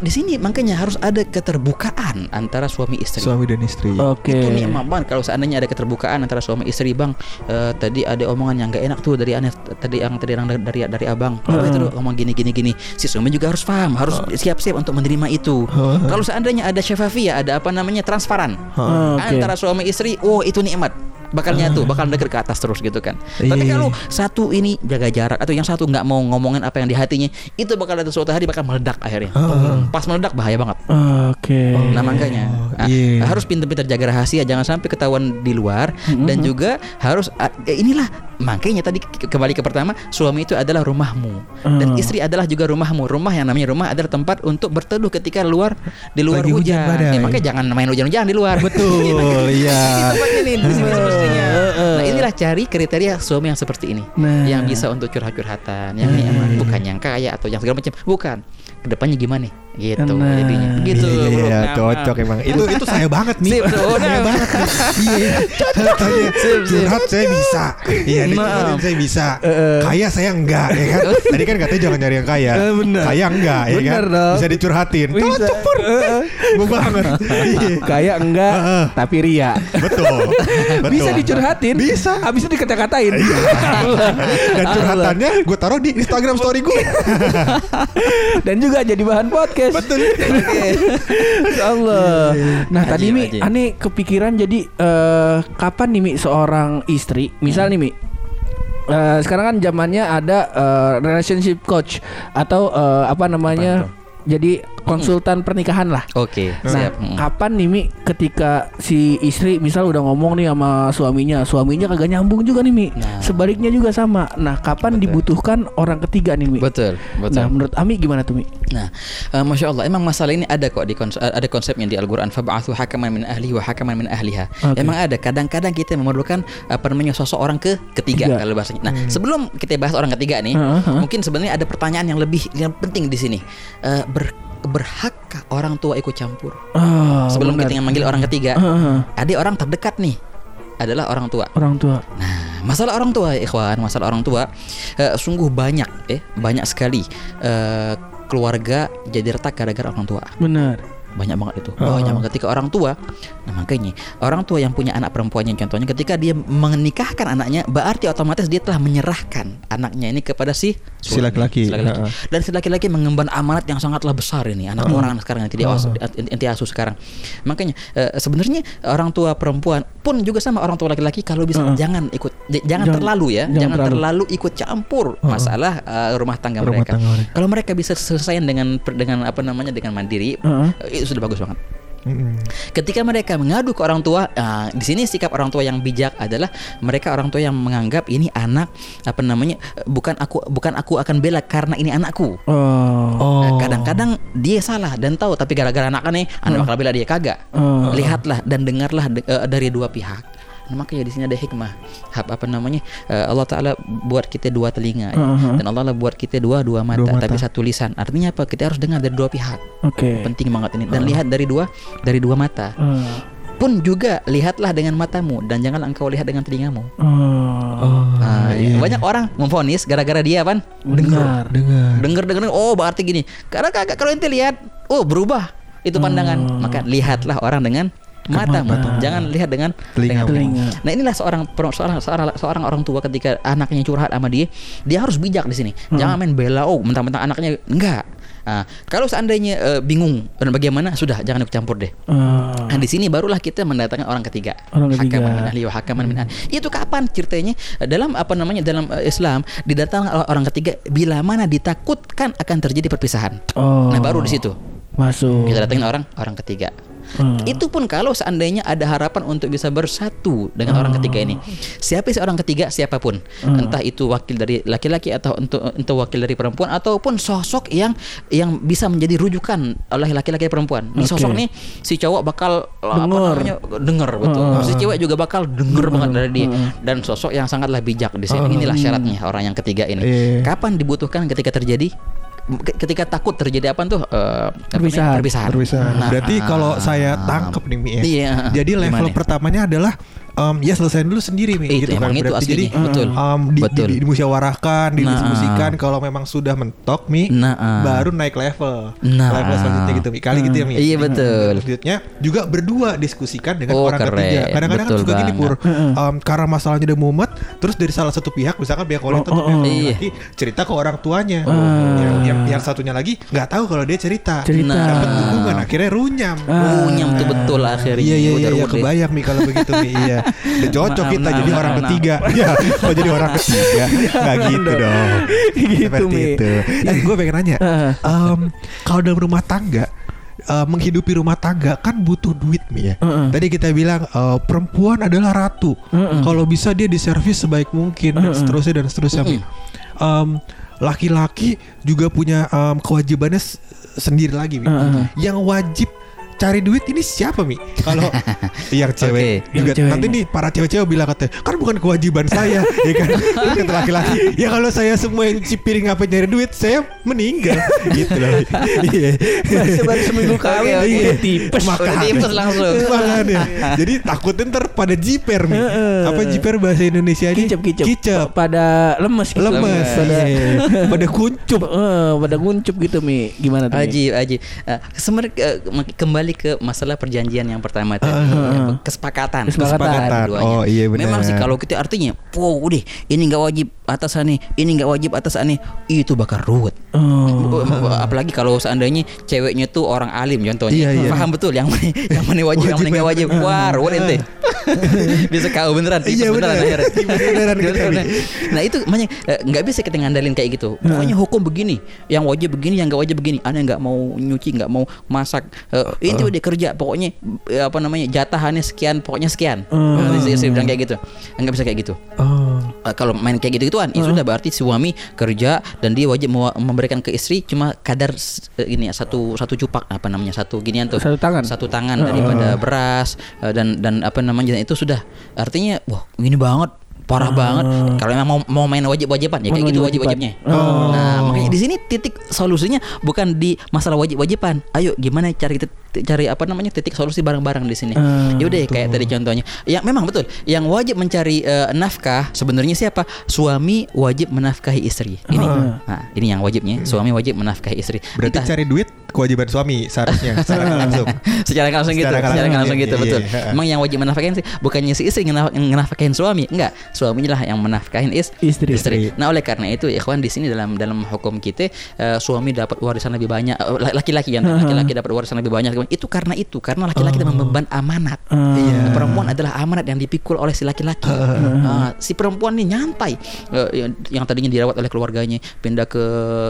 [0.01, 3.21] Di sini makanya harus ada keterbukaan antara suami istri.
[3.21, 3.93] Suami dan istri.
[3.95, 4.33] Oke.
[4.33, 7.13] Itu nikmat banget kalau seandainya ada keterbukaan antara suami istri bang.
[7.47, 10.61] eh, tadi ada omongan yang gak enak tuh dari aneh tadi yang tadi yang dari
[10.61, 11.37] dari, dari abang.
[11.45, 11.93] Apa itu Dok?
[11.95, 12.71] ngomong gini gini gini.
[12.75, 15.69] Si suami juga harus paham, harus siap-siap untuk menerima itu.
[16.07, 19.21] Kalau seandainya ada syafafiyah, ada apa namanya transparan Oke.
[19.21, 20.91] antara suami istri, oh itu nikmat.
[21.31, 23.15] Bakal nyatu, bakal dekat ke atas terus gitu kan.
[23.39, 23.79] Tapi Iya.
[23.79, 27.31] kalau satu ini jaga jarak atau yang satu nggak mau ngomongin apa yang di hatinya,
[27.55, 29.31] itu bakal ada suatu hari bakal meledak akhirnya.
[29.89, 30.77] Pas meledak bahaya banget.
[31.31, 31.75] Oke.
[31.95, 32.43] Nah makanya
[32.75, 33.23] ah, iya.
[33.23, 38.30] harus pintar-pintar jaga rahasia, jangan sampai ketahuan di luar dan juga harus ah, eh, inilah
[38.41, 41.33] makanya tadi ke- kembali ke pertama suami itu adalah rumahmu
[41.77, 43.05] dan istri adalah juga rumahmu.
[43.05, 45.77] Rumah yang namanya rumah adalah tempat untuk berteduh ketika luar
[46.11, 46.87] di luar Lagi hujan hujan.
[46.87, 47.11] badai.
[47.11, 48.57] Ya, makanya jangan main hujan-hujan di luar.
[48.57, 50.11] Betul, iya.
[50.11, 51.47] Ini nih semestinya.
[51.71, 54.45] Nah inilah cari kriteria suami yang seperti ini, Nah.
[54.45, 58.37] yang bisa untuk curhat-curhatan, yang nyaman, bukan yang kaya atau yang segala macam, bukan.
[58.81, 59.45] Ke depannya gimana?
[59.71, 60.35] Gitu Nah.
[60.35, 60.69] jadinya.
[60.77, 61.05] Begitu.
[61.07, 61.39] Iya, bro.
[61.41, 62.23] iya, Nah, cocok nah.
[62.27, 62.39] emang.
[62.43, 63.51] Itu itu saya banget nih.
[63.51, 63.63] Sip.
[63.71, 64.69] Saya banget nih.
[65.11, 65.31] Iya.
[65.71, 66.29] Tanya
[66.67, 67.63] curhat saya bisa.
[67.87, 69.27] Iya, dicurhatin saya bisa.
[69.81, 71.01] Kaya saya enggak ya kan.
[71.33, 72.51] Tadi kan katanya jangan nyari yang kaya.
[72.53, 73.03] Eh, bener.
[73.03, 74.03] Kaya enggak ya Bener kan.
[74.11, 74.35] dong.
[74.35, 75.07] Bisa dicurhatin.
[75.09, 75.31] Bisa.
[75.41, 75.77] Cocok pur.
[76.51, 77.05] Gue banget.
[77.21, 77.69] Iya.
[77.81, 78.55] Kayak enggak,
[78.93, 79.51] tapi ria.
[79.71, 80.15] Betul.
[80.29, 80.89] Betul.
[80.89, 81.75] Bisa dicurhatin.
[81.75, 82.13] Bisa.
[82.19, 83.13] Habis itu dikata-katain.
[84.51, 86.81] Dan curhatannya gue taruh di Instagram story gue.
[88.41, 89.59] Dan juga jadi bahan podcast.
[89.69, 89.99] Betul.
[91.45, 92.33] Insya Allah.
[92.67, 97.79] Nah Haji, tadi Mi, aneh kepikiran jadi eh, kapan nih Mi seorang istri, misal nih
[97.79, 97.89] Mi,
[98.87, 103.85] eh, sekarang kan zamannya ada eh, relationship coach atau eh, apa namanya,
[104.21, 106.05] jadi konsultan pernikahan lah.
[106.13, 106.93] Oke, Nah, siap.
[106.97, 107.17] Mm.
[107.17, 112.41] kapan nih Mi ketika si istri misal udah ngomong nih sama suaminya, suaminya kagak nyambung
[112.41, 112.87] juga nih Mi.
[112.93, 113.21] Nah.
[113.21, 114.25] Sebaliknya juga sama.
[114.37, 116.59] Nah, kapan dibutuhkan orang ketiga nih Mi?
[116.61, 117.37] Betul, betul.
[117.37, 118.45] Nah, menurut Ami gimana tuh Mi?
[118.71, 118.87] Nah,
[119.29, 122.27] eh, masya Allah, emang masalah ini ada kok di kons- ada konsepnya di Al-Quran.
[122.27, 124.47] Fab'athu hakaman min ahli wa hakaman min ahliha.
[124.65, 124.79] Oke.
[124.79, 125.15] Emang ada.
[125.15, 128.35] Kadang-kadang kita memerlukan apa namanya sosok orang ke ketiga Tiga.
[128.39, 128.81] kalau bahasanya.
[128.81, 130.99] Nah, sebelum kita bahas orang ketiga nih, Heeh, heeh.
[130.99, 133.39] mungkin sebenarnya ada pertanyaan yang lebih yang penting di sini.
[133.81, 136.53] Eh, ber- berhakkah orang tua ikut campur?
[136.71, 137.67] Oh, sebelum benar.
[137.67, 138.97] kita memanggil orang ketiga, Heeh.
[139.11, 140.15] ada orang terdekat nih
[140.77, 141.45] adalah orang tua.
[141.53, 142.01] orang tua.
[142.17, 144.49] Nah, masalah orang tua, ikhwan, masalah orang tua
[144.95, 147.05] eh, sungguh banyak, eh, banyak sekali
[147.39, 147.93] eh,
[148.31, 150.23] keluarga jadi retak gara-gara orang tua.
[150.39, 151.00] Benar.
[151.11, 151.71] Banyak banget itu.
[151.75, 152.95] Banyak banget ketika orang tua.
[153.47, 158.47] Nah, makanya orang tua yang punya anak perempuannya contohnya ketika dia menikahkan anaknya, berarti otomatis
[158.47, 161.65] dia telah menyerahkan anaknya ini kepada si Si laki-laki.
[161.65, 161.73] Si.
[161.73, 162.09] Heeh.
[162.29, 165.65] Dan si laki-laki mengemban amanat yang sangatlah besar ini anak orang sekarang yang tidak
[166.13, 166.93] inti asuh sekarang.
[167.43, 172.05] Makanya eh, sebenarnya orang tua perempuan pun juga sama orang tua laki-laki kalau bisa jangan
[172.13, 173.95] ikut jangan, Jangan- terlalu ya, jangan jangan, terlalu.
[173.97, 174.23] terlalu.
[174.31, 176.91] ikut campur masalah eh, rumah tangga Rumah mereka.
[176.93, 177.29] tangga mereka.
[177.33, 181.00] Kalau mereka bisa selesaikan dengan dengan apa namanya dengan mandiri, Heeh.
[181.01, 181.57] Eh, itu sudah bagus banget.
[182.73, 186.49] Ketika mereka mengadu ke orang tua, ah, di sini sikap orang tua yang bijak adalah
[186.81, 188.73] mereka orang tua yang menganggap ini anak
[189.05, 192.41] apa namanya eh, bukan aku bukan aku akan bela karena ini anakku.
[192.49, 193.45] Oh.
[193.45, 197.37] Nah, Kadang-kadang dia salah dan tahu tapi gara-gara anak nih anak bakal bela dia kagak.
[197.53, 197.93] Oh.
[197.93, 200.25] Lihatlah dan dengarlah de- eh, dari dua pihak.
[200.71, 201.71] Nah, makanya di sini ada hikmah.
[202.15, 202.79] Hab apa namanya?
[203.05, 203.71] Eh, Allah taala
[204.07, 205.19] buat kita dua telinga ya.
[205.19, 205.59] Uh-huh.
[205.59, 207.27] dan Allah lah buat kita dua dua mata, Dua mata.
[207.27, 207.91] tapi satu lisan.
[207.93, 208.47] Artinya apa?
[208.47, 209.59] Kita harus dengar dari dua pihak.
[209.83, 210.23] Oke.
[210.23, 211.67] Penting banget ini dan lihat dari dua
[212.01, 213.19] dari dua mata Eh,
[213.59, 216.81] pun juga lihatlah dengan matamu dan jangan engkau lihat dengan telingamu.
[216.97, 218.15] oh.
[218.17, 218.77] Nah, iya.
[218.79, 220.61] banyak orang memfonis gara-gara dia apa?
[220.81, 221.49] Dengar.
[221.51, 221.99] Dengar.
[222.01, 223.21] Dengar dengar oh berarti gini.
[223.49, 224.55] Karena kagak kalau ente lihat
[224.87, 225.51] oh berubah
[225.83, 226.37] itu pandangan.
[226.61, 227.85] Maka lihatlah orang dengan
[228.29, 228.73] matamu.
[228.99, 230.27] Jangan lihat dengan Telingamu.
[230.29, 230.65] Telinga.
[230.83, 234.45] Nah inilah seorang seorang seorang seorang orang tua ketika anaknya curhat sama dia,
[234.83, 235.71] dia harus bijak di sini.
[235.89, 238.05] Jangan main bela oh mentang-mentang anaknya enggak.
[238.41, 241.93] Nah, kalau seandainya eh, bingung dan bagaimana sudah jangan ikut campur deh.
[241.93, 242.13] Eh,
[242.73, 244.57] Nah di sini barulah kita mendatangkan orang ketiga.
[244.73, 245.21] Orang ketiga.
[245.21, 246.31] Hakaman min ahli wa hakaman min ahli.
[246.49, 247.53] Itu kapan ceritanya?
[247.85, 253.37] Dalam apa namanya dalam eh, Islam didatangkan orang ketiga bila mana ditakutkan akan terjadi perpisahan.
[253.53, 253.93] oh.
[253.93, 254.49] Nah baru di situ
[254.97, 255.45] Masuk.
[255.45, 256.73] kita datangin orang orang ketiga.
[257.19, 257.41] Hmm.
[257.43, 261.35] Itu pun kalau seandainya ada harapan untuk bisa bersatu dengan orang ketiga ini.
[261.81, 266.23] Siapa sih orang ketiga siapa pun, entah itu wakil dari laki-laki atau untuk untuk wakil
[266.23, 267.91] dari perempuan ataupun sosok yang
[268.31, 270.91] yang bisa menjadi rujukan oleh laki-laki perempuan.
[270.95, 271.11] Ini Oke.
[271.11, 271.47] sosok nih
[271.83, 273.35] si cowok bakal uh, apa Dengar.
[273.35, 274.43] namanya denger betul.
[274.43, 274.63] Ah.
[274.63, 276.47] Si cewek juga bakal denger banget dari dia
[276.79, 278.47] dan sosok yang sangatlah bijak di sini.
[278.55, 280.01] Inilah syaratnya orang yang ketiga ini.
[280.01, 280.47] Iya.
[280.47, 281.91] Kapan dibutuhkan ketika terjadi
[282.75, 284.71] ketika takut terjadi apa tuh eh, namanya?
[284.71, 285.15] Perpisahan.
[285.19, 285.49] perpisahan.
[285.53, 285.93] Perpisahan.
[285.95, 288.01] Nah, Berarti ah, kalau saya tangkep nih Mi ya.
[288.03, 288.31] Iya.
[288.51, 289.15] Jadi level Gimana?
[289.15, 289.93] pertamanya adalah
[290.33, 292.51] em, ya selesaiin dulu sendiri Mi Itu, gitu emang itu Berarti aslinya.
[292.51, 293.07] jadi Betul.
[293.09, 293.87] em, di, Betul.
[293.87, 297.81] di- dimusyawarahkan, Nah, didiskusikan kalau memang sudah mentok Mi Nah, ah.
[297.81, 298.93] baru naik level.
[299.01, 299.29] Nah.
[299.31, 300.19] Level selanjutnya gitu Mi.
[300.19, 300.73] Kali gitu ya Mi.
[300.75, 301.51] Iya, betul.
[301.57, 304.17] Selanjutnya juga berdua diskusikan dengan Oh, orang keren.
[304.17, 304.41] ketiga.
[304.49, 305.53] Kadang-kadang kan suka gini Pur.
[305.61, 309.41] em, karena masalahnya udah mumet, terus dari salah satu pihak misalkan pihak wanita Oh, oh,
[309.41, 309.63] pihak oh.
[309.63, 311.41] laki-laki cerita ke orang tuanya.
[311.91, 314.41] Yang, yang, yang satunya lagi nggak tahu kalau dia cerita.
[314.41, 314.71] Cerita.
[314.71, 314.87] Nah.
[314.87, 316.37] Dapat dukungan akhirnya runyam.
[316.45, 316.85] Ah.
[316.85, 318.01] Runyam tuh betul akhirnya.
[318.01, 320.17] Iya iya iya, iya kebayang nih kalau begitu nih iya.
[320.23, 321.81] Udah cocok kita maaf, jadi maaf, orang maaf.
[321.83, 322.13] ketiga.
[322.31, 323.83] Iya, kok jadi orang ketiga.
[323.89, 325.09] Enggak gitu dong.
[325.51, 326.23] Gitu, Seperti Mi.
[326.33, 326.49] itu.
[326.83, 327.57] Eh, gue pengen nanya.
[327.97, 328.39] Em,
[328.81, 329.85] kalau dalam rumah tangga
[330.41, 332.95] eh, menghidupi rumah tangga kan butuh duit nih ya.
[332.97, 333.25] Heeh.
[333.29, 335.77] Tadi kita bilang eh, perempuan adalah ratu.
[335.89, 336.21] Heeh.
[336.21, 339.23] Kalau bisa dia diservis sebaik mungkin dan seterusnya dan seterusnya.
[339.23, 339.37] Mi.
[339.95, 340.29] Em,
[340.77, 343.37] laki-laki juga punya em, kewajibannya
[343.93, 344.57] sendiri lagi.
[344.57, 345.03] Heeh.
[345.15, 345.89] Yang wajib
[346.41, 347.53] cari duit ini siapa mi?
[347.79, 348.09] Kalau
[348.73, 349.53] yang cewek Oke.
[349.53, 349.91] juga Yang cewek.
[349.93, 353.07] nanti nih para cewek-cewek bilang katanya kan bukan kewajiban saya, ya kan?
[353.13, 357.61] Terus kata laki-laki, ya kalau saya semua yang cuci piring apa nyari duit, saya meninggal,
[357.97, 358.41] gitu loh.
[358.81, 359.11] Iya.
[359.81, 360.89] Baru seminggu kawin oke.
[360.97, 361.61] udah tipes.
[361.61, 362.65] Udah tipes langsung.
[362.89, 363.41] Makanya.
[363.77, 365.57] Jadi takutin ntar pada jiper mi.
[366.07, 367.45] Apa jiper bahasa Indonesia ini?
[367.45, 367.85] Kicep kicep.
[367.85, 368.25] Kicep.
[368.33, 369.43] Pada lemes gitu.
[369.43, 369.87] Lemes.
[369.93, 370.87] Pada Iya.
[370.87, 371.61] Pada kuncup.
[371.61, 373.29] Eh, pada nguncup gitu mi.
[373.35, 373.77] Gimana tuh?
[373.77, 374.35] Aji, Aji.
[374.63, 375.93] Uh, sebenarnya uh, mak-
[376.31, 379.51] kembali ke masalah perjanjian yang pertama tadi, Ya, kesepakatan.
[379.51, 380.27] Kesepakatan.
[380.27, 380.57] keduanya.
[380.57, 381.01] Oh, iya benar.
[381.07, 385.11] Memang sih kalau kita artinya, wow, udah ini nggak wajib atas aneh, ini nggak wajib
[385.11, 386.75] atas aneh, itu bakal ruwet.
[386.95, 387.63] Oh.
[387.99, 391.09] Apalagi kalau seandainya ceweknya tuh orang alim contohnya, Iya, iya.
[391.11, 393.27] paham betul yang mana yang mana wajib, yang mana nggak wajib.
[393.43, 394.17] Wah, ruwet ente.
[395.27, 397.91] Bisa kau beneran, Iya, beneran beneran kita Beneran.
[397.97, 398.05] nih.
[398.53, 400.77] Nah itu makanya eh, nggak bisa kita ngandalin kayak gitu.
[400.79, 403.37] Pokoknya hukum begini, yang wajib begini, yang nggak wajib begini.
[403.41, 405.49] Aneh nggak mau nyuci, nggak mau masak.
[405.73, 405.83] Eh,
[406.23, 406.67] udah kerja.
[406.71, 407.09] Pokoknya
[407.47, 409.65] eh, apa namanya jatahannya sekian, pokoknya sekian.
[409.67, 410.95] Nah, istri, istri bilang kayak gitu.
[411.35, 411.93] Nggak bisa kayak gitu.
[412.15, 412.59] Oh.
[412.81, 416.99] Eh, kalau main kayak gitu gituan, itu sudah berarti suami kerja dan dia wajib memberikan
[416.99, 420.85] ke istri cuma kadar s- eh, ini ya, satu satu cupak apa namanya satu ginian
[420.85, 421.43] tuh Satu tangan.
[421.43, 425.01] satu tangan daripada beras dan dan apa namanya itu sudah
[425.33, 426.73] artinya wah ini banget
[427.03, 427.65] parah banget.
[427.97, 432.15] Kalau memang mau mau main wajib-wajiban ya kayak gitu wajib-wajibnya nah makanya di sini titik
[432.27, 434.59] solusinya bukan di masalah wajib-wajiban.
[434.71, 435.59] Ayo gimana cari
[435.91, 437.93] cari apa namanya titik solusi bareng-bareng di sini.
[437.93, 439.43] Hmm, ya udah kayak tadi contohnya.
[439.65, 440.23] Ya memang betul.
[440.45, 443.03] Yang wajib mencari eh, nafkah sebenarnya siapa?
[443.25, 445.19] Suami wajib menafkahi istri.
[445.27, 445.45] Ini.
[445.83, 446.83] Nah ini yang wajibnya.
[446.83, 447.99] Suami wajib menafkahi istri.
[448.15, 451.07] Berarti Entah- cari duit kewajiban suami seharusnya secara langsung.
[451.43, 453.21] secara langsung gitu Secara nggak secara langsung, langsung gitu iya, betul.
[453.21, 453.51] iya.
[453.51, 456.47] emang yang wajib menafkahin sih bukannya si istri ngenaf- ngenafkahin suami?
[456.47, 458.75] Enggak suaminya lah yang menafkahin is Istri.
[458.75, 458.97] Istri.
[459.19, 463.15] nah oleh karena itu ikhwan di sini dalam dalam hukum kita eh, suami dapat warisan
[463.15, 465.71] lebih banyak eh, laki-laki yang laki-laki dapat warisan lebih banyak.
[465.91, 468.19] Itu karena itu karena laki-laki dapat memban amanat.
[468.31, 468.91] Iya.
[468.91, 471.09] perempuan adalah amanat yang dipikul oleh si laki-laki.
[471.61, 473.13] Ah, si perempuan ini nyantai
[473.51, 476.03] Eh, yang, tadinya dirawat oleh keluarganya pindah ke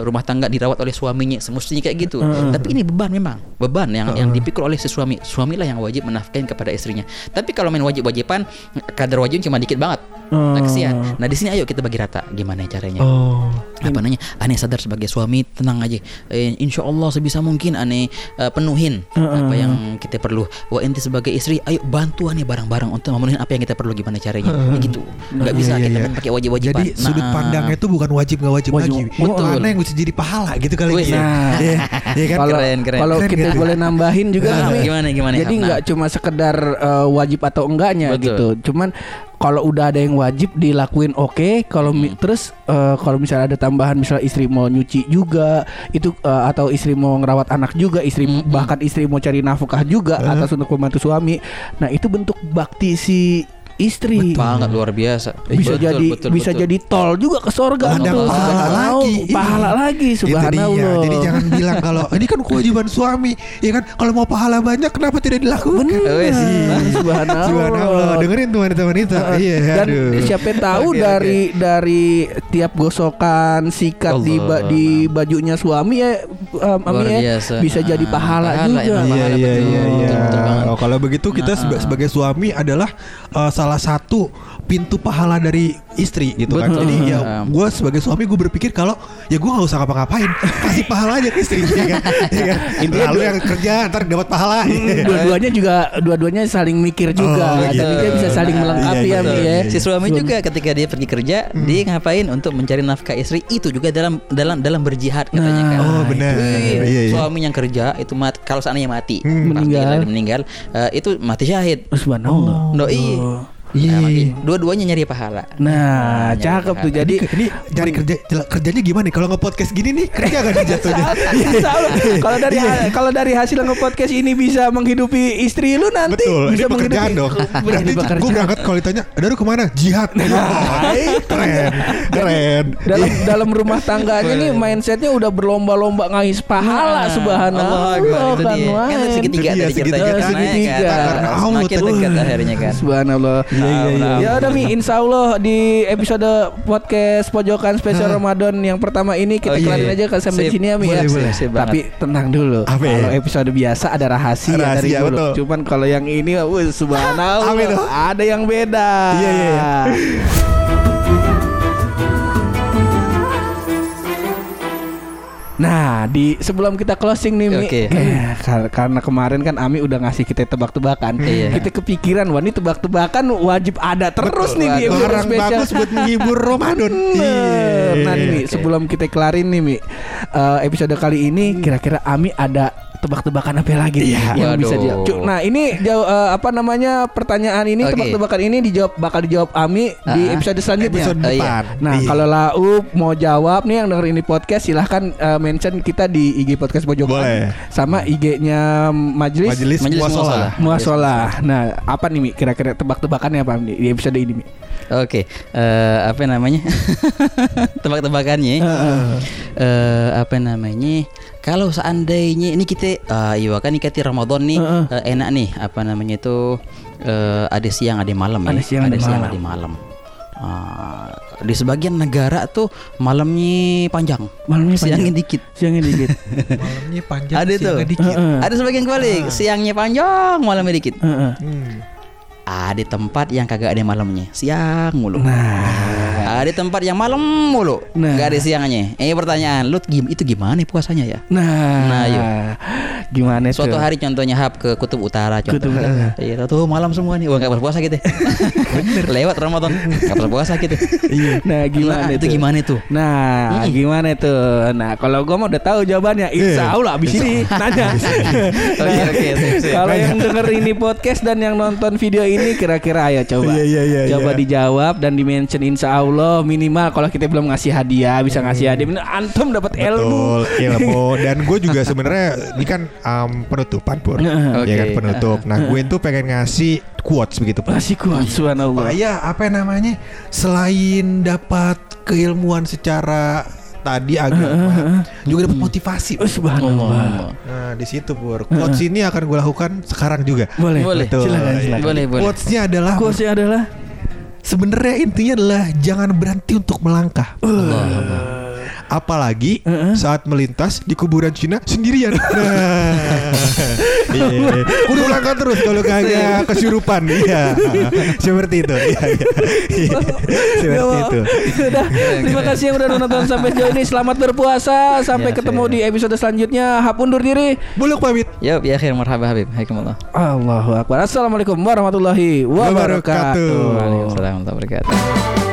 [0.06, 2.22] rumah tangga dirawat oleh suaminya semestinya kayak gitu.
[2.22, 3.38] Tapi ini beban memang.
[3.58, 5.18] Beban yang yang dipikul oleh si suami.
[5.22, 7.02] Suamilah yang wajib menafkahin kepada istrinya.
[7.32, 8.46] Tapi kalau main wajib-wajiban
[8.94, 10.00] kadar wajib cuma dikit banget
[10.32, 13.52] nah, kesian nah di sini ayo kita bagi rata gimana caranya Oh.
[13.78, 18.48] apa namanya aneh sadar sebagai suami tenang aja eh, insya Allah sebisa mungkin aneh eh,
[18.48, 23.36] penuhin apa yang kita perlu wah ente sebagai istri ayo bantu aneh bareng-bareng untuk memenuhi
[23.36, 26.02] apa yang kita perlu gimana caranya Ya gitu nggak bisa Iya, kita iya.
[26.02, 28.92] main pakai wajib-wajiban Jadi sudut Nah, pandangnya itu bukan wajib nggak wajib, Wajib.
[28.92, 29.02] lagi.
[29.14, 29.46] Betul.
[29.52, 30.92] Mana yang bisa jadi pahala gitu kali.
[30.92, 31.06] Wih.
[31.06, 31.14] ya.
[31.14, 31.50] Nah.
[31.62, 31.76] Iya,
[32.14, 32.38] iya kan?
[32.38, 33.00] Kalau Keren, keren.
[33.00, 33.58] kalau Keren, kita keren.
[33.58, 35.34] boleh nambahin juga Nah, gimana, gimana?
[35.36, 35.62] Jadi Nah.
[35.64, 38.22] nggak cuma sekedar eh, wajib atau enggaknya Betul.
[38.24, 38.46] gitu.
[38.68, 38.88] Cuman
[39.42, 41.66] kalau udah ada yang wajib dilakuin oke.
[41.66, 46.42] Kalau mi- terus eh, kalau misalnya ada tambahan misalnya istri mau nyuci juga itu eh,
[46.46, 50.70] atau istri mau ngerawat anak juga, istri bahkan istri mau cari nafkah juga atas untuk
[50.70, 51.42] membantu suami.
[51.82, 53.42] Nah itu bentuk bakti si
[53.76, 54.32] istri.
[54.32, 56.60] banget luar biasa bisa Betul, jadi betul, bisa betul.
[56.62, 58.26] jadi tol juga ke sorga Ada tuh.
[58.26, 59.14] pahala lagi.
[59.28, 59.78] pahala Iya.
[59.78, 63.82] lagi Itu subhanallah Jadi jangan bilang kalau ini kan kewajiban suami, ya kan?
[63.90, 65.86] Kalau mau pahala banyak, kenapa tidak dilakukan?
[65.88, 66.36] Wes.
[66.92, 68.14] subhanallah Subhanallah.
[68.18, 69.18] Dengerin tuh wanita-wanita.
[69.34, 69.56] Iya.
[69.62, 70.22] dan aduh.
[70.22, 72.04] siapa tahu Oke, dari dari
[72.48, 76.12] tiap gosokan sikat di ba- di bajunya suami ya
[76.52, 77.54] um, Luar Ami ya, biasa.
[77.58, 79.82] bisa jadi Ah, pahala, pahala, juga Iya iya iya
[80.18, 80.64] betul, iya.
[80.64, 82.90] Oh, kalau begitu kita Nah, sebagai suami adalah
[83.30, 84.26] uh, salah satu
[84.62, 86.66] pintu pahala dari istri gitu kan.
[86.68, 86.82] Betul.
[86.82, 87.46] Jadi ya Hmm.
[87.48, 88.94] gue sebagai suami gue berpikir kalau
[89.28, 92.02] ya gue nggak usah ngapa-ngapain, kasih pahala aja ke istri ya kan.
[92.32, 92.58] Ya kan?
[93.08, 94.64] Lalu yang kerja ntar dapat pahala.
[95.02, 97.84] dua-duanya juga dua-duanya saling mikir juga Oh, gitu.
[97.84, 99.44] dia bisa saling Iya, melengkapi iya, ya Mi betul.
[99.44, 103.68] ya Si suami juga ketika dia pergi kerja, dia ngapain untuk mencari nafkah istri itu
[103.68, 105.78] juga dalam dalam dalam berjihad katanya kan.
[105.80, 106.32] Oh, benar.
[106.34, 107.00] Iya, iya.
[107.12, 109.52] Suami yang kerja itu mat, kalau seandainya mati, Hmm.
[109.52, 110.00] pasti Meninggal.
[110.02, 110.40] meninggal,
[110.72, 111.84] eh, itu mati syahid.
[111.92, 113.51] subhanallah Doi.
[113.72, 113.90] Iya.
[113.92, 115.42] Nah, makanya dua-duanya nyari pahala.
[115.56, 116.90] Nah, nyari cakep tuh.
[116.92, 118.14] Jadi ini cari kerja
[118.48, 119.14] kerjanya gimana nih?
[119.16, 121.04] Kalau nge podcast gini nih kerja gak nih jatuhnya?
[121.72, 122.58] Allah, kalau dari
[122.92, 127.32] kalau dari hasil nge-podcast ini bisa menghidupi istri lu nanti Betul, bisa ini pekerjaan dong.
[127.64, 129.64] Berarti gue berangkat kalau ditanya, ada lu ke mana?
[129.72, 130.10] Jihad.
[131.30, 131.72] keren,
[132.12, 132.64] keren.
[132.84, 138.56] dalam dalam rumah tangganya nih mindsetnya udah berlomba-lomba ngais pahala subhanallah Allah Akbar, itu kan
[138.56, 138.82] dia.
[138.82, 140.28] Kan segitiga tadi ceritanya segitiga.
[140.28, 140.90] Segitiga.
[140.92, 141.86] Karena Allah Semakin tuh.
[141.88, 142.72] dekat akhirnya kan.
[142.76, 143.38] Subhanallah.
[143.62, 144.12] Iya, iya, iya.
[144.18, 146.28] Ya udah Mi, insya Allah di episode
[146.62, 149.94] podcast pojokan spesial Ramadan yang pertama ini kita Oh, iya, kelarin iya.
[149.94, 151.04] aja ke sampai sini ya Mi ya.
[151.04, 151.32] Boleh, boleh.
[151.32, 152.60] Sip Tapi tenang dulu.
[152.64, 152.96] Apa ya?
[152.98, 155.08] Kalau episode biasa ada rahasia, dari Rahasia, dulu.
[155.12, 155.30] betul.
[155.42, 157.52] Cuman kalau yang ini wah subhanallah
[157.88, 158.90] ada yang beda.
[159.20, 160.51] Iya, iya,
[165.52, 167.82] Nah, di sebelum kita closing nih, Mi, Oke.
[167.86, 171.20] eh, kar- karena kemarin kan Ami udah ngasih kita tebak-tebakan.
[171.20, 171.52] Iya.
[171.52, 175.50] Kita kepikiran, wah ini tebak-tebakan wajib ada terus nih di episode Orang spesial.
[175.52, 176.92] bagus buat menghibur Ramadan.
[177.94, 178.50] Nah nih Mi, Oke.
[178.50, 182.72] sebelum kita kelarin nih Mi, eh, episode kali ini kira-kira Ami ada
[183.02, 184.38] tebak-tebakan apa lagi Iya.
[184.38, 184.80] yang bisa Waduh.
[184.80, 185.04] dijawab?
[185.04, 187.92] Cuk, Nah ini jauh, eh, apa namanya pertanyaan ini Oke.
[187.92, 190.34] tebak-tebakan ini dijawab bakal dijawab Ami di Ah.
[190.34, 191.02] episode selanjutnya.
[191.02, 191.30] Episode iya.
[191.34, 191.62] depan.
[191.76, 192.06] Nah Iya.
[192.06, 196.54] kalau Laup mau jawab nih yang denger ini podcast silahkan eh, mention kita di IG
[196.54, 197.50] podcast Pojokan Boleh.
[197.68, 200.22] sama IG-nya Majelis, Majelis, Majelis Muasalah.
[200.22, 200.50] Muasalah.
[200.56, 201.22] Muasalah.
[201.42, 204.46] Nah apa nih Mi kira-kira tebak-tebakannya apa Mi, di episode ini Mi?
[204.92, 206.60] Oke, eh, apa namanya?
[207.82, 208.56] Tebak-tebakannya.
[209.54, 211.06] Eh, apa namanya?
[211.42, 214.84] Kalau seandainya ini kita, ah, iya kan ini kita Ramadan nih Heeh.
[214.88, 215.48] eh, enak nih.
[215.58, 216.54] Apa namanya itu?
[217.02, 218.54] eh, ada siang, ada malam ya.
[218.54, 219.22] Ada siang, ada malam.
[219.26, 219.72] ada malam.
[220.32, 221.06] Ah,
[221.38, 222.66] di sebagian negara tuh
[222.96, 225.18] malamnya panjang, Malamnya siangnya panjang.
[225.18, 225.42] dikit.
[225.52, 226.10] Siangnya dikit.
[226.62, 227.62] Malamnya panjang, Ada tuh.
[227.74, 228.14] siangnya dikit.
[228.14, 228.36] Heeh.
[228.40, 230.94] Ada sebagian kebalik, siangnya panjang, malamnya dikit.
[230.98, 231.32] Heeh.
[231.38, 231.74] Hmm.
[232.52, 235.16] Ada tempat yang kagak ada malamnya, siang mulu.
[235.16, 235.64] Nah,
[236.22, 238.12] Ada tempat yang malam mulu, Nah.
[238.12, 238.92] nggak ada siangnya.
[238.96, 241.18] Eh pertanyaan, lu gim- itu gimana puasanya ya?
[241.26, 242.24] nah, Nah, yuk.
[243.10, 243.78] gimana Suatu tuh?
[243.78, 245.80] hari contohnya hap ke kutub utara Kutub contohnya.
[245.82, 246.08] utara.
[246.24, 247.26] Iya, tuh malam semua nih.
[247.26, 247.96] Wah, nggak berpuasa gitu.
[249.16, 250.76] Lewat Ramadan, nggak berpuasa gitu.
[251.42, 252.24] Nah, gimana Nah, itu?
[252.26, 252.74] gimana itu?
[252.88, 254.32] Nah, gimana itu?
[254.72, 257.86] Nah, kalau gua mau udah tahu jawabannya, insya Allah abis ini nanya.
[258.82, 259.72] Oke, oke, sip, sip.
[259.72, 263.52] Kalau yang denger ini podcast dan yang nonton video ini kira-kira ayo coba.
[263.56, 264.38] Iya, iya, iya, coba iya.
[264.42, 268.86] dijawab dan di mention insya Allah minimal kalau kita belum ngasih hadiah bisa ngasih hadiah.
[268.88, 270.42] Minimal Antum dapat ilmu.
[270.42, 271.04] Betul, ilmu.
[271.24, 272.28] Dan gue juga sebenarnya
[272.58, 274.66] ini kan um, penutupan pur, Oke.
[274.66, 275.38] ya kan penutup.
[275.46, 277.74] Nah gue tuh pengen ngasih quotes begitu pur.
[277.74, 278.90] Masih kuat subhanallah.
[278.90, 279.94] Supaya apa namanya?
[280.28, 283.46] Selain dapat keilmuan secara
[283.82, 286.16] tadi agama, juga dapat motivasi.
[286.22, 287.34] Oh, subhanallah.
[287.34, 288.46] Nah di situ pur.
[288.46, 290.46] Quotes ini akan gue lakukan sekarang juga.
[290.56, 290.82] Boleh.
[290.86, 291.06] Boleh.
[291.10, 291.26] Betul.
[291.28, 291.84] Silakan, silakan.
[291.84, 292.22] Boleh, boleh.
[292.22, 293.62] Quotesnya adalah Quotesnya adalah
[294.42, 297.36] sebenarnya intinya adalah jangan berhenti untuk melangkah.
[298.92, 299.64] Apalagi
[299.96, 302.12] saat melintas di kuburan Cina sendirian.
[304.12, 304.64] Nah, iya, iya.
[304.92, 307.02] Kudu melangkah terus kalau kagak kesurupan.
[307.08, 307.56] Iya,
[308.20, 308.74] seperti itu.
[308.76, 309.26] Iya, iya.
[309.72, 309.98] Iya,
[310.60, 311.20] seperti itu.
[311.72, 311.86] Udah,
[312.20, 313.82] terima kasih yang udah nonton sampai sejauh ini.
[313.88, 315.00] Selamat berpuasa.
[315.00, 316.84] Sampai Ya, ketemu di episode selanjutnya.
[316.84, 317.56] Hap undur diri.
[317.78, 318.28] Buluk pamit.
[318.44, 319.48] Yuk, ya akhir marhaba Habib.
[319.56, 319.96] Hayakumullah.
[320.12, 321.08] Allahu Akbar.
[321.08, 322.68] Assalamualaikum warahmatullahi wabarakatuh.
[322.76, 323.56] Wabarakatuh.
[323.80, 325.51] Waalaikumsalam warahmatullahi wabarakatuh.